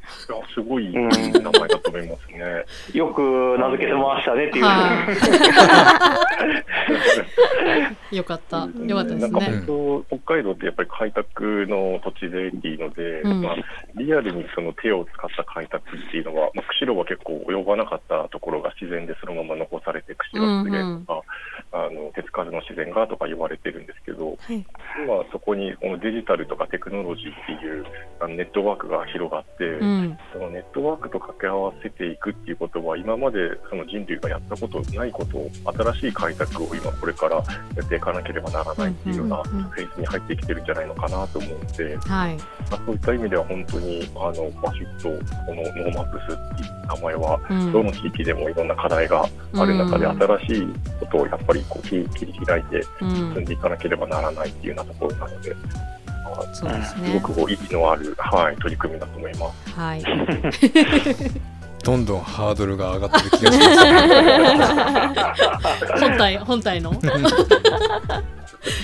[0.55, 2.65] すごい名前だと思いますね。
[2.93, 4.69] よく名付けてましたねっていう、う
[8.17, 8.69] よかった。
[8.87, 13.43] よかったですなんかね本当、北海道ってやっぱり開拓の土地でいいので、うん。
[13.43, 13.57] まあ、
[13.97, 21.23] リアルにその手を使った開拓っていうのは、まあ、釧路は結構及ばなかったところが自然でそのまま残されて、釧路湿原とか、
[21.73, 24.65] あの手つかずの自然がとか言われてるんですけど、はい。
[25.05, 27.85] 今そこにこのデジタルとかテクノロジーっていう
[28.21, 30.19] あのネットワークが広がって、うん。
[30.33, 33.39] そのネットワークと掛け合わせていくっていうことは今まで
[33.71, 35.51] その人類がやったことないことを
[35.95, 37.43] 新しい開拓を今これからや
[37.83, 45.09] っていかなければならないっていうようなフェーズに入ってきてるんじゃないのかなと思うので、はいまあ、そういった意味では本当にあのバシッと
[45.47, 47.73] この NoMaps っていう名前はうん。
[47.73, 50.23] どの地域でもいろんな課題がある中でうん。
[50.23, 50.67] 新しい
[51.01, 53.11] ことをやっぱりこう切切り開いてうん。
[53.11, 55.61] 進んでいかなければならないっていうようなところなので、ま
[56.39, 59.71] あそうですすごねくこう意義のある、はい、取り組みだと思います。
[59.73, 60.05] はい。
[61.83, 66.01] どんどんハードルが上がってる気がします。
[66.01, 66.93] 本体本体の？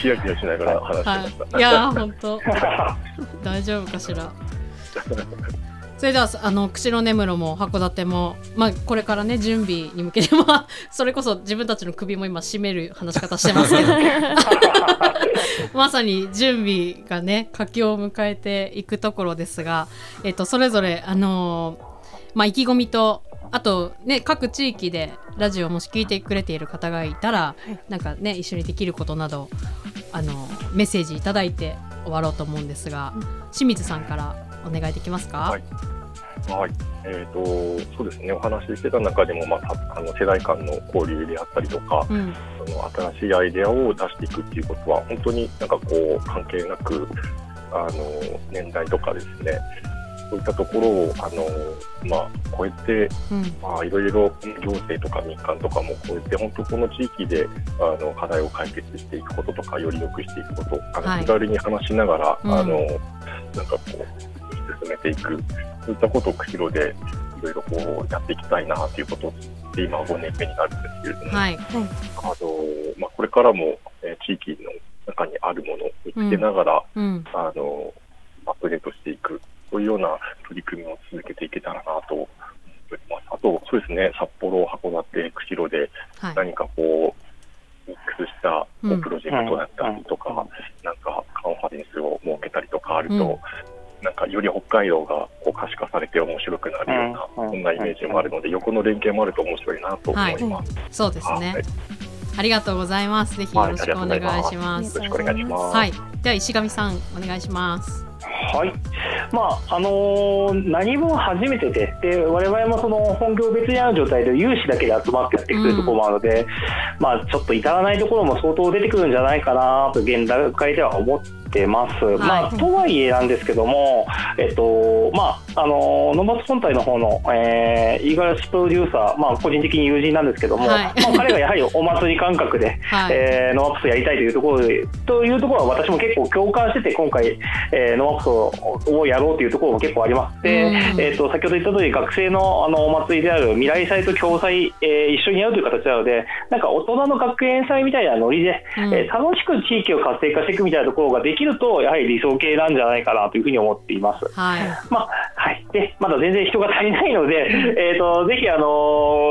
[0.03, 1.45] ヒヤヒヤしながら話してました。
[1.45, 1.59] はい。
[1.59, 2.41] いやー本当。
[3.45, 4.33] 大丈夫かしら
[5.99, 13.89] それではあの釧路根室も函館も、まあ、これからね準備に向けてまあ それこそ自分たちの首も今締める話し方してますけど。
[15.75, 19.87] まさに準備がね佳境を迎えていくところですが、
[20.25, 21.89] えっと、それぞれあのー
[22.35, 27.55] まあ、意気込みとあとね各地域でラジオをもし聞いてくれている方がいたら、
[27.89, 29.49] なんかね一緒にできることなど
[30.13, 33.13] あのメッセージいただいて終わろうと思うんですが、
[33.53, 35.39] 清水さんからお願いできますか？
[35.39, 35.63] はい。
[36.49, 36.71] はい、
[37.05, 37.45] えー、と
[37.97, 42.33] そうですね、お話ししてた中でも、まあ、たあの世代間の交流であったりとか、うん。
[42.67, 45.83] その新しいアイデアを出していくっていうことは、本当になんかこ
[46.19, 47.07] う、関係なく、
[47.71, 49.61] あの年代とかですね、
[50.31, 53.43] そういったところを、あのまあ、超えて、うん。
[53.61, 54.31] まあ、いろいろ
[54.63, 57.47] 行政とか民間とかも超えて、本当この地域で
[57.79, 61.21] あの課題を解決していくこととか、より良くしていくこと、あのはい。
[61.23, 62.53] 気軽に話しながら、うん。
[62.53, 62.79] あの
[63.55, 64.38] なんかこう、
[64.81, 65.43] 進めていく、
[65.85, 66.95] そういったことを釧路で
[67.39, 69.33] いろいろこうやっていきたいなということ
[69.75, 71.57] で、今5年目になるんですけれども、はい。
[71.57, 71.85] あの
[72.99, 74.71] まあ、これからも、えー地域の
[75.07, 77.25] 中にあるものを見つけながら、うん。
[77.33, 77.95] あの
[78.47, 82.27] アップデートしていく、そういうような取り組みを続けていけたらなと思っ
[82.89, 83.25] ております。
[83.31, 86.35] あと、そうですね、札幌、函館、釧路ではい。
[86.35, 87.15] 何かこ
[87.87, 90.37] う、ミックスしたプロジェクトだったりとか、うん。
[90.85, 100.75] なんかカンファレンスを設けたりとかあると、うんなんかより北海道がこう可視化されて面白くなるような、うんそんなイメージもあるので、横の連携もあると面白いなと思います。
[100.91, 101.63] そうですねはい。
[102.39, 103.37] ありがとうございます。
[103.37, 104.97] ぜひよろしくお願いします。
[104.99, 105.77] よろしくお願いします。
[105.77, 105.93] はい。
[106.23, 108.09] では石上さんお願いします。
[108.21, 108.73] はい、
[109.33, 116.47] まああのー何分初めてでで我々もその本業別にある状態で有志だけで集まってやっていくというところもあるので、
[116.99, 122.05] まあ、ちょっと至らないところも相当出てくるんじゃないかなと現段階では思ってます。
[122.05, 124.07] まあ、とはいえなんですけども、
[124.37, 130.85] えっとまあ、あのノバス本体の方の、えー、五十嵐プロデューサー、まあ、個人的に友人なんですけども、はい。
[130.85, 133.13] まあ、彼がやはりお祭り感覚で、はい。
[133.15, 137.39] えーノワップスやりたいというところでというところは私も結構共感してて今回、
[137.73, 140.75] えーノワップスをやろうというところも結構ありますで、うん。
[141.01, 148.95] えー、と先ほど言った通り学生のあのお祭りである未来祭と共祭、えー一緒にやるという形なのでなんか大人の学園祭みたいなノリで、うん。
[148.95, 154.25] えー楽しく地域を活性化していくみたいなところができるとやはり理想形なんじゃないかなというふうに思っています。
[154.39, 157.35] はいまあはい、でまだ全然人が足りないので、
[157.77, 158.67] えー、とぜひ、あの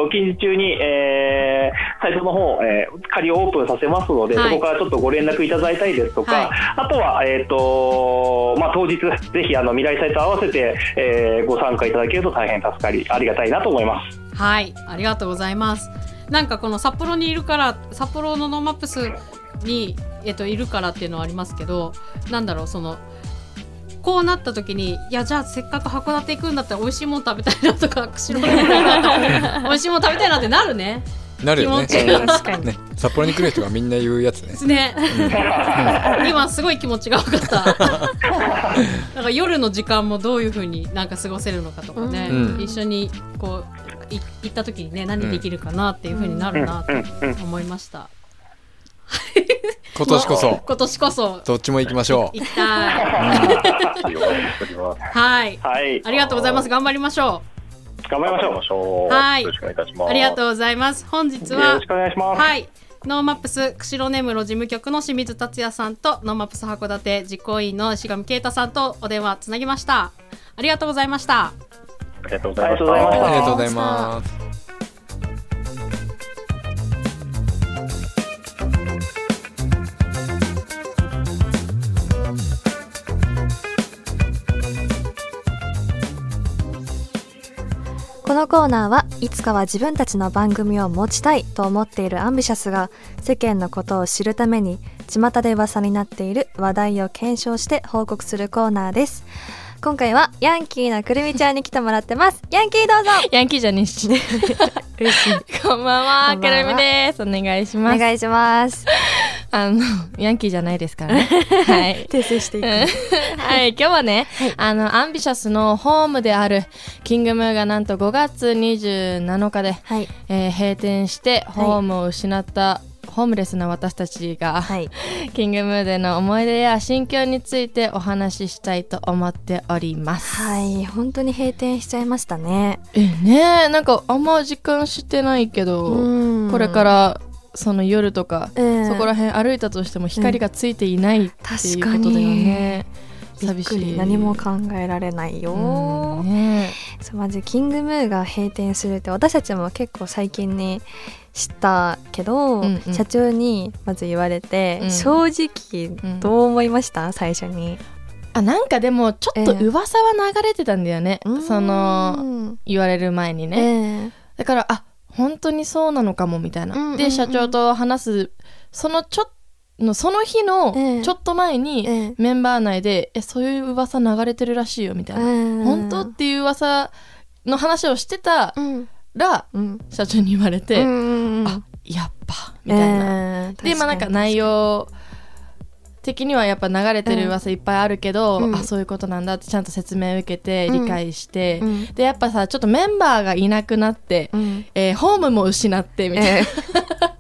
[0.08, 14.20] ー近日中に、えーサイトの方、えー仮オープンさせますので、はいそこからちょっとご連絡いただいたりですとか、はいあとは、えーとまあ、当日、ぜひあの未来サイト合わせて、えーご参加いただけると大変助かりありがたいなと思います。
[14.36, 15.90] はい、ありがとうございます。
[16.30, 19.12] なんかこの札幌にいるから、札幌の NoMaps
[19.64, 19.96] に、
[20.28, 21.94] えっと、いるからっていうのはありますけど、
[22.30, 22.98] なんだろう、その、
[24.02, 28.54] こうなった時に、いや、じゃあせっかく函館行くんだったら美味しいもん食べたいなとか、釧路に
[29.64, 31.04] 美味しいもん食べたいなってなるね。
[31.44, 31.88] なるよね。
[31.88, 34.96] ね札幌に来る人がみんな言うやつねですね。
[36.28, 37.76] 今すごい気持ちが分かった。
[39.14, 43.64] なんか夜の時間もどういう風になんか過ごせるのかとかね、うん一緒にこ
[44.10, 48.10] うい行った時にね何できるかなっていう風になるなとうんうん思いました。
[49.96, 52.66] 今年こそ 今年こそどっちも行きましょう行きたい。
[55.12, 55.60] はい。
[55.62, 56.70] はい、ありがとうございます。
[56.70, 57.42] 頑張りましょ
[58.06, 59.14] う頑張りましょう。
[59.14, 59.98] はいよろしくお願いいたしう。
[59.98, 60.10] ます。
[60.10, 61.06] ありがとうございます。
[61.10, 62.42] 本日よはろしくお願いします。
[62.42, 62.70] はい。
[63.06, 70.12] NoMaps 釧路根室事務局の清水達也さんと NoMaps 函館実行委員の石上啓太さんとお電話つなぎました。
[70.56, 71.52] ありがとうございました。
[72.24, 74.47] ありがとうございましありがとうございましたありがとうございます
[88.28, 99.24] このコーナーはいつかは自分たちの番組を持ちたいと思っているアンビシャスが世間のことを知るために巷で噂になっている話題を検証して報告するコーナーです。
[99.80, 104.10] 今回はヤンキーなくるみちゃんに来てもらってますヤンキーどうぞヤンキーじゃねえし。
[105.00, 107.22] 嬉しいこんばんは、くるみです。
[107.22, 107.96] お願いします。
[107.96, 108.84] お願いします
[109.52, 109.80] あの、
[110.18, 111.30] ヤンキーじゃないですからね。
[111.68, 112.08] はい。
[112.10, 112.66] 訂正していく
[113.38, 114.26] はい、今日はね、
[114.58, 116.66] あの、アンビシャスのホームである、
[117.04, 124.90] キングムーがなんと5月27日で、はいえー閉店して、ホームを失った、ホームレスな私たちが、はい。
[125.34, 130.36] キングムーでの思い出や心境についてお話ししたいと思っております。
[130.36, 130.86] はい。
[130.86, 132.80] 本当に閉店しちゃいましたね。
[132.94, 136.52] え、ねえ、なんかあんま実感してないけど、うん。
[136.52, 137.22] これから
[137.56, 138.86] その夜とか、ええ。
[138.86, 142.86] そこら辺歩いたとしても光がついていないっていうことだよね。
[143.46, 143.80] 寂しい。
[143.80, 143.98] り。
[143.98, 150.82] 何も考えられないよ、うんねそうまずキングムーが閉店するって私たちも結構最近に
[151.38, 152.94] 知ったけど、うんうん。
[152.94, 154.92] 社長にまず言われて、うん。
[154.92, 157.78] 正直どう思いました、最初に。
[158.34, 159.64] あなんかでもちょっとええ。
[159.66, 166.98] 噂は流れてたんだよね、そのうん言われる前にね、ねだからあ本当にそうなのかもみたいな、うんうんうん。
[166.98, 168.32] で社長と話す
[168.72, 169.32] そのちょっ
[169.80, 171.02] のその日のええ。
[171.04, 172.14] ちょっと前に、ええ。
[172.18, 176.92] メンバー内でえそういう噂流れてるらしいよみたいな、うん本当っていう噂
[177.46, 179.80] の話をしてたうんら、うん。
[179.90, 181.48] 社長に言われて、うんうんうん。
[181.48, 184.88] あやっぱみたいな、えーでまあなんか内容
[186.02, 188.56] 的にはやっぱ流れてる噂いっぱいあるけど、うん。
[188.56, 190.84] あそういうことなんだってちゃんと説明を受けてうん。
[190.84, 191.86] 理解して、うん。
[191.94, 194.66] でやっぱさちょっとメンバーがいなくなって、うん。
[194.74, 196.44] えーホームも失ってみたいな、え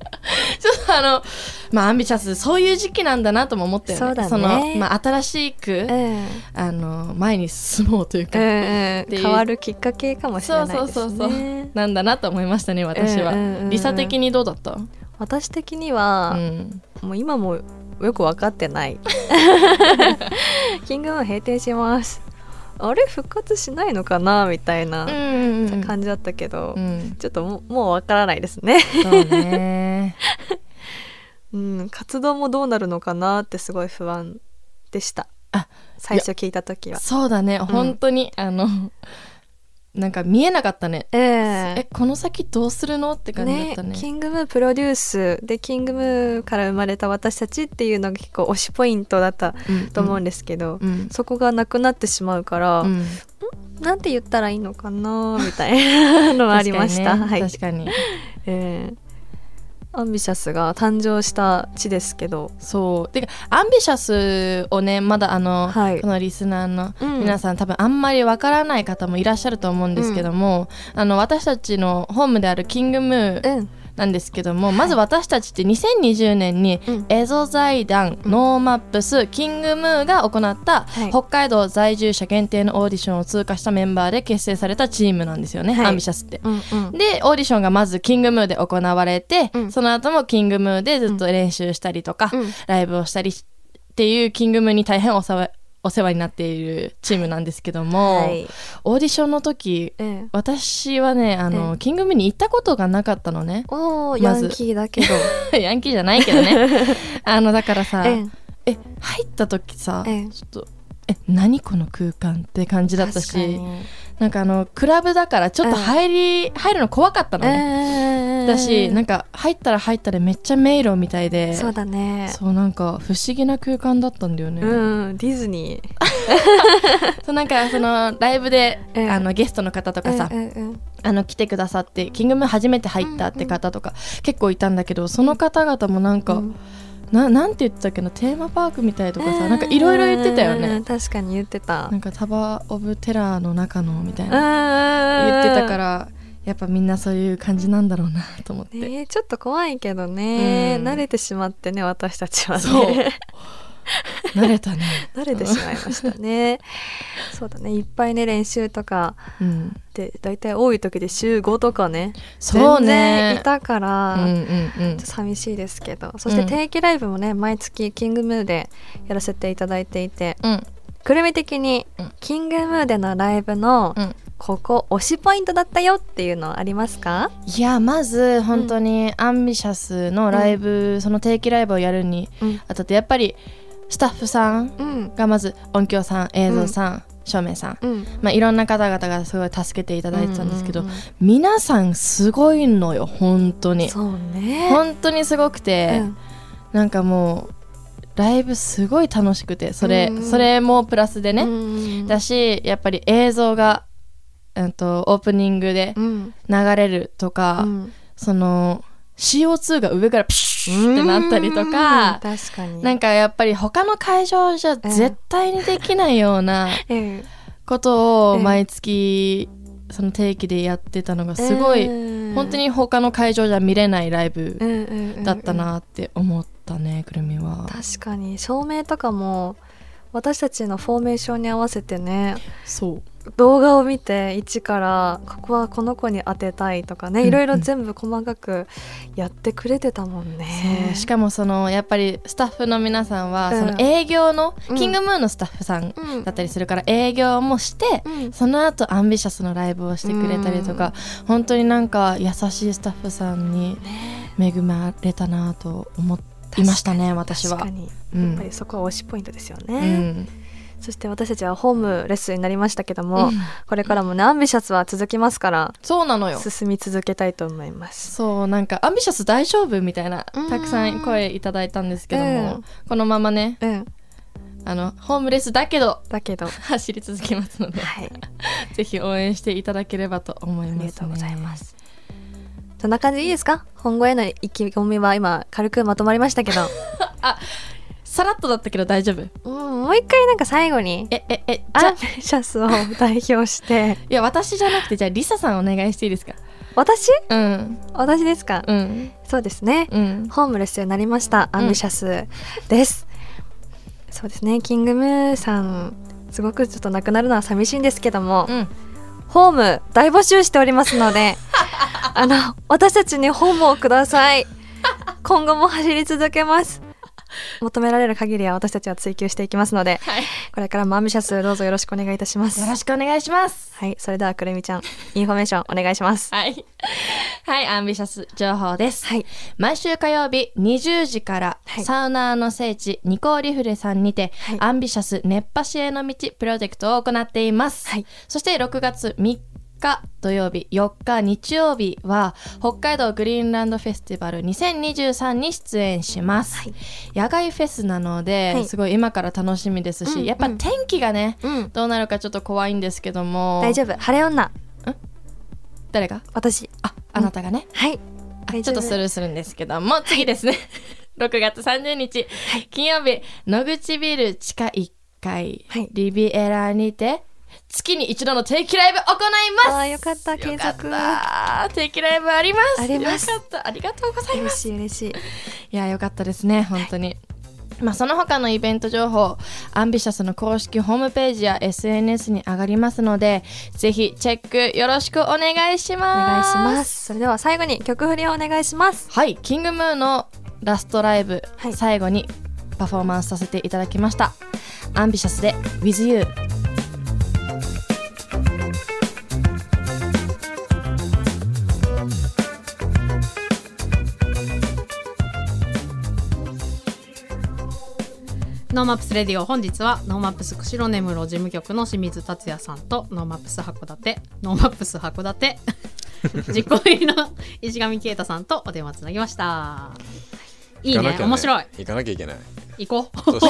[0.59, 1.23] ちょっとあの
[1.71, 4.05] まあアンビシャスそういう時期なんだなとも思ったよね。
[4.05, 4.73] そうだね。
[4.73, 9.21] の、まあ、新しく、ーえあの前に進もうというーか、えーっていう。
[9.23, 10.79] 変わるきっかけかもしれないですね。
[10.79, 11.69] そうそうそうそう。
[11.73, 13.69] なんだなと思いましたね私は、うんうんうんうん。
[13.69, 14.77] リサ的にどうだった、
[15.19, 17.59] 私的には、うん、もう今も
[18.01, 18.99] よく分かってない。
[20.85, 22.21] キングマン閉店します。
[22.79, 25.83] あれ復活しないのかなみたいなうんうんうん。
[25.83, 27.15] 感じだったけど、うん。
[27.17, 30.15] ちょっともうもう分からないですね、そうね
[31.53, 34.39] うん、活動もどうなるのかなってすごい不安
[34.91, 35.27] でした。
[35.51, 35.67] あ
[35.97, 36.99] 最初聞いた時は。
[36.99, 38.67] そうだね、本当にあの
[39.97, 41.07] なんか見えなかったね。
[41.11, 41.75] ええ。
[41.79, 43.95] えこの先どうするのって感じだったね。
[43.95, 51.09] キングムープロデュースでキングムーから生まれた私たちっていうのが結構推しポイントだったうんと思うんですけど、うん。
[51.11, 53.05] そこがなくなってしまうから、うん。
[53.81, 55.39] なんて言ったらいいのかな？
[55.43, 57.17] みたいなのはありました。
[57.17, 57.31] 確かにね。
[57.31, 57.89] はい、確かに。
[58.45, 59.06] えー
[59.97, 63.11] アンビシャスが誕生した地ですけど、そう。
[63.11, 66.01] てかアンビシャスをねまだあの、はい。
[66.01, 67.19] このリスナーのうん。
[67.21, 77.05] 皆さん、多分あんまりわからない方もいらっしゃると思うんですけども、あの私たちのホームであるキングムーうん、なんですけども、まず私たちって2020年に、うん。
[77.09, 81.09] エゾ財団、 NoMaps キングムーが行った、はい。
[81.09, 85.85] 北海道在住者限定のオーディションを通過したメンバーで結成されたチームなんですよね、はい。
[85.87, 86.39] アンビシャスって。
[86.43, 89.71] うん、うん、でオーディションがまずキングムーで行われて、うん。
[89.71, 92.53] その後もキングムーでずっと練習したりとか、うん。
[92.67, 93.33] ライブをしたりっ
[93.95, 95.49] ていうキングムーに大変お世話
[95.83, 98.47] お世話になっているチームなんですけども、はい、
[98.87, 100.25] オーディションの時ええ。
[100.31, 101.77] 私はねあの、ええ。
[101.77, 103.65] キングムーに行ったことがなかったのね。
[103.67, 104.45] おー、まず。
[104.45, 105.07] ヤンキーだけど、
[105.59, 106.55] ヤンキーじゃないけどね。
[107.25, 108.25] あのだからさえ。
[108.65, 110.29] え入った時さ、ええ。
[110.29, 110.67] ちょっと
[111.07, 113.59] え何この空間って感じだったしに。
[114.19, 118.47] なんかあのクラブだからちょっと入り、入るの怖かったのね、ええ。
[118.47, 121.53] だしなんか入ったら入ったでめっちゃ迷路みたいで。
[121.53, 122.27] そうだね。
[122.31, 125.87] そうなんか不思議な空間だったんだよね、うん、ディズニー。
[127.23, 129.09] そうなんかそのライブで、ええ。
[129.09, 130.79] あのゲストの方とかさ、うんうんうん。
[131.03, 133.93] あの来てくださってキングムー初めて入ったって方とか、
[134.23, 136.55] 結構いたんだけどその方々もなんか、うん
[137.11, 141.89] ななんて言ってたっけなテーマパークみたいとかさ、なんかいろいろ言ってたようんね確かに言ってた。
[141.89, 145.41] なんかタバ・オブ・テラーの中のみたいな。
[145.43, 146.09] 言ってたからら
[146.45, 150.87] やっぱみんなそういう感じなんだろうなと思って、ねちょっと怖いけどね、うん。
[150.87, 152.63] 慣れてしまってね私たちはね。
[152.63, 152.85] そう
[154.35, 154.83] 慣れたね。
[155.15, 156.59] 慣れてしまいましたね。
[157.33, 157.71] そうだね。
[157.71, 159.75] いっぱいね練習とかうん。
[159.93, 162.13] で大体多い時で週5とかね。
[162.39, 164.99] そう全然ねいたから、うんうんうん。
[164.99, 166.13] 寂しいですけど。
[166.17, 168.69] そして定期ライブもね毎月キングムーで
[169.07, 170.63] やらせていただいていてうん。
[171.03, 172.11] くるみ的にうん。
[172.19, 174.15] キングムーでのライブのうん。
[174.39, 177.31] ここ推しポイントだったよっていうのありますか？
[177.57, 182.61] いやまず本当にアンビシャスのライブ、その定期ライブをやるにうん。
[182.67, 183.35] あたってやっぱり
[183.89, 185.15] スタッフさんうん。
[185.15, 188.07] がまず音響さん映像さん、照明さん、うん。
[188.21, 193.89] まあ、いろんな方々がすごい助けていただいてたんですけど、うんうん皆さんすごいのよ本当に。
[193.89, 194.69] そうね。
[194.69, 196.17] 本当にすごくて、うん。
[196.73, 197.53] なんかもう
[198.17, 201.47] ライブすごい楽しくてそれ、うんそれもプラスでね、う
[202.03, 202.07] ん。
[202.07, 203.85] だしやっぱり映像が、
[204.55, 206.33] うん、とオープニングでうん。
[206.49, 207.93] 流れるとか、うん。
[208.15, 208.83] その
[209.17, 212.81] CO2 が上からピシュってなったりとかうん確かに。
[212.83, 217.23] なんかやっぱり他の会場じゃ絶対にできないような ええ。
[217.65, 219.49] ことをええ毎月
[219.91, 224.57] その定期でやってたのがすごいうん本当に他の会場じゃ見れないライブ
[225.23, 227.65] だったなって思ったねくるみは。
[227.67, 228.37] 確かに。
[228.37, 229.55] 照明とかも
[230.13, 232.35] 私たちのフォーメーションに合わせてね。
[232.65, 233.01] そう
[233.35, 238.67] 動画を見て一からここはこの子に当てたいとかね、うんうんいろいろ全部細かく
[239.15, 240.93] やってくれてたもんね。
[240.95, 243.59] しかもそのやっぱりスタッフの皆さんはうん。
[243.59, 244.75] その営業の、うん。
[244.75, 248.31] キングムーンのスタッフさんうんだったりするから営業もして、うん。
[248.31, 250.93] その後アンビシャスのライブをしてくれたりとか、
[251.27, 253.77] 本当になんか優しいスタッフさんに
[254.39, 256.19] 恵まれたなと思
[256.57, 257.57] いましたね私は。
[257.57, 257.75] 確か。
[257.75, 257.89] に。
[258.15, 258.29] うん。
[258.29, 260.27] やっぱりそこは推しポイントですようね、ん
[260.79, 263.33] そして私たちはホームレッスンになりましたけども、うん。
[263.65, 266.39] これからもねアンビシャスは続きますからそうなのよ。
[266.39, 268.11] 進み続けたいと思います。
[268.11, 270.49] そうなんかアンビシャス大丈夫みたいなうん。
[270.49, 272.63] たくさん声いただいたんですけども、うん。
[272.87, 273.85] このままねうん。
[274.65, 276.47] あのホームレスだけどだけど。
[276.47, 278.11] 走り続けますのではい。
[278.75, 281.75] ぜひ応援していただければと思います、ね、ありがとうございます。
[282.79, 283.65] そんな感じでいいですか？
[283.81, 286.61] 今後への意気込みは今軽くまとまりましたけど
[288.17, 289.21] さらっとだったけど大丈夫？
[289.43, 292.67] うんもう一回なんか最後にえええじアゃンビシャスを
[292.99, 293.99] 代表して。
[294.09, 296.33] いや私じゃなくてじゃあリサさんお願いしていいですか？
[296.73, 297.09] 私？
[297.29, 297.77] うん。
[297.93, 299.11] 私ですか、うん。
[299.23, 300.27] そうですね、うん。
[300.31, 302.25] ホームレスになりましたアンビシャス
[302.69, 303.05] です、
[304.09, 305.93] そうですねキングムーさん
[306.31, 308.67] すごくちょっとなくなるのは寂しいんですけども、うん。
[309.27, 311.37] ホーム大募集しておりますので
[312.15, 314.47] あの私たちにホームをください。
[315.23, 316.81] 今後も走り続けます
[317.61, 320.23] 求められる限りは私たちは追求していきますのではい。
[320.53, 322.59] これからもアンビシャスどうぞよろしくお願いいたします。
[322.59, 323.71] よろしくお願いします。
[323.75, 324.81] はいそれではくるみちゃん
[325.13, 326.33] インフォメーションお願いします。
[326.33, 326.65] はい。
[327.45, 329.05] はいアンビシャス情報です。
[329.05, 329.25] はい。
[329.57, 331.83] 毎週火曜日20時から、はい。
[331.83, 334.57] サウナーの聖地ニコーリフレさんにて、はい。
[334.59, 338.05] アンビシャス熱波師への道プロジェクトを行っています、はい。
[338.27, 339.39] そして6月3
[339.79, 346.73] 日日土曜日4日日曜日は北海道グリーンランドフェスティバル2023に出演します、はい。
[347.15, 348.65] 野外フェスなので、はい。
[348.65, 350.25] すごい今から楽しみですし、うんうん。
[350.25, 351.69] やっぱ天気がねうん。
[351.69, 353.61] どうなるかちょっと怖いんですけども。
[353.63, 353.97] 大丈夫。
[353.97, 354.51] 晴れ女。
[355.91, 356.21] 誰が？
[356.33, 356.69] 私。
[356.81, 357.99] ああなたがね、はい。
[358.47, 358.75] あ大丈夫。
[358.75, 360.57] ちょっとスルーするんですけども次ですね。
[361.17, 362.27] 6月30日、
[362.69, 365.89] 金曜日野口ビル地下1階、はい。
[365.91, 367.23] リビエラにて
[367.69, 369.69] 月に一度の定期ライブ行います。
[369.69, 370.89] あーよかった継続。
[371.73, 372.81] 定期ライブあります。
[372.81, 373.29] あります。
[373.29, 373.67] よかった。
[373.67, 375.09] ありがとうございま嬉すしい嬉しい。
[375.09, 375.13] い
[375.77, 377.17] やよかったですね本当に、
[377.81, 379.37] まあ、その他のイベント情報
[379.73, 383.43] アンビシャスの公式ホームページや SNS に上がりますので
[383.73, 386.55] ぜひチェックよろしくお願いしおます。
[386.55, 387.05] 願いします。
[387.07, 389.09] それでは最後に曲振りをお願いします。
[389.11, 390.27] はいキングムーの
[390.63, 391.73] ラストライブ、はい。
[391.73, 392.27] 最後に
[392.79, 394.31] パフォーマンスさせていただきました。
[394.95, 396.25] アンビシャスで With You
[408.71, 415.57] NoMaps Radio 本日は NoMaps 釧路根室事務局の清水達也さんと NoMaps 函館 NoMaps 函館
[416.53, 419.91] 実行委員の石上啓太さんとお電話つなぎました。
[420.83, 421.65] いいね行かなきゃ面白い。
[421.77, 422.37] 行かなきゃいけない。
[422.79, 423.31] 行こう。
[423.31, 423.49] そうしよ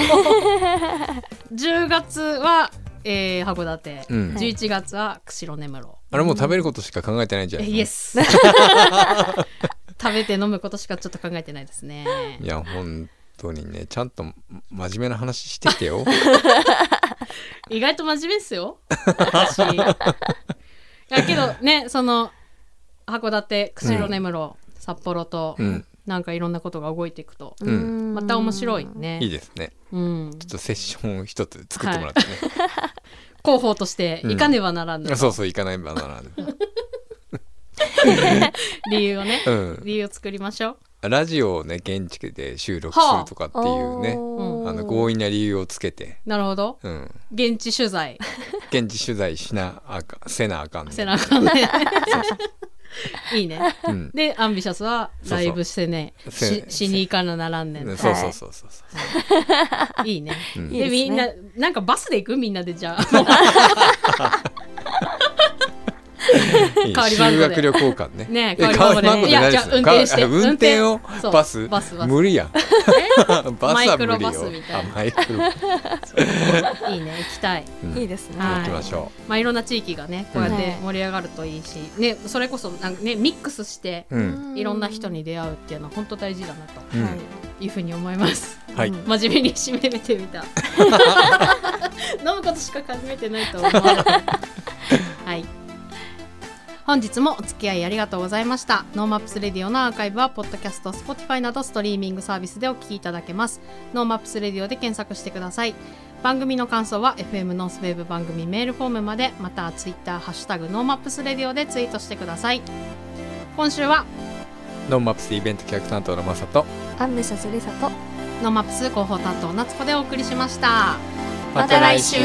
[1.53, 2.70] 10月 は、
[3.03, 4.36] えー、函館、うん。
[4.36, 5.88] 11月は釧路根室。
[6.11, 8.20] あれもう食べることしか考えてないんじゃないえイエス。
[9.99, 12.05] 食べて飲むことしかちょっと考えてないですね。
[12.41, 14.23] いや本当にねちゃんと
[14.69, 16.03] 真面目な話してきてよ。
[17.69, 18.79] 意外と真面目っすよ。
[18.89, 19.59] 私。
[19.59, 19.77] い
[21.09, 22.31] やけどねその
[23.05, 25.85] 函館釧路根室、札幌と、うん。
[26.05, 28.13] なんかいろんなことが動いていくと、うん。
[28.13, 29.19] また面白いね。
[29.21, 29.73] いいですね。
[29.91, 32.27] うん、ちょっとセッションを一つ作ってもらってね、
[33.43, 36.31] 広報として行かねばならぬ、そうそう行かないばならぬ。
[38.91, 39.81] 理由をね、うん。
[39.83, 40.77] 理由を作りましょう
[41.10, 46.80] ラジオをね現地で収録するとかっていうね、おーあの強引な理由をつけて、なるほど。
[46.84, 48.18] うん、現地取材。
[48.70, 51.51] 現地取材しなあかんせなあかんねせなあかんね
[53.36, 53.60] いいね。
[53.88, 54.12] うん。
[54.14, 57.97] でアンビシャスはライブしてねせししに行かなならんねん。
[57.97, 58.84] そうそうそうそうそ
[60.03, 60.18] う、い。
[60.18, 60.70] いね、うん。
[60.70, 62.38] でみんななんかバスで行く？
[62.38, 64.43] みんなでじゃあ
[67.09, 68.28] 修学旅行館ね。
[68.30, 69.01] ねえ代わり番号で。
[69.01, 70.21] 代わり番号いやじゃあ運転して。
[70.21, 70.99] か運転を。
[71.32, 71.67] バス。
[71.67, 72.51] バス無理やん。
[72.53, 73.63] バスは無理よ。
[73.73, 74.89] マイクロバスみたいな。
[74.91, 75.39] あマイクロ。
[75.39, 77.63] バスいいね行きたい。
[77.84, 77.97] うん。
[77.97, 78.39] いいですね。
[78.39, 84.05] はい行きましょまあいろんな地域がねこうやって盛り上がるといいし、ねそれこそなんかねミックスして
[84.55, 87.03] いろんな人に出会うっていうのは本当大事だなとうん。
[87.03, 87.11] はい
[87.59, 88.59] いうふうに思います。
[88.75, 88.89] はい。
[88.89, 89.03] うん。
[89.07, 90.43] 真面目に締めてみた。
[92.23, 93.71] 飲むことしか考えてないと思う。
[93.71, 95.45] はい。
[96.88, 98.85] 本日もお付き合いありがとうございました。
[98.95, 103.59] NoMaps Radio のアーカイブは、ポッドキャスト、Spotify などストリーミングサービスでお聞きいただけます。
[103.93, 105.75] NoMaps Radio で検索してください。
[106.23, 112.61] 番組の感想は FM ノースウェーブ番組メールフォームまで、または Twitter、ハッシュタグ NoMaps Radio でツイートしてください。
[113.57, 114.05] 今週は
[114.89, 116.65] NoMaps イベント企画担当のマサと
[116.99, 117.89] アンビシャスリサと
[118.41, 120.95] NoMaps 広報担当夏子でお送りしました。
[121.53, 122.15] また来週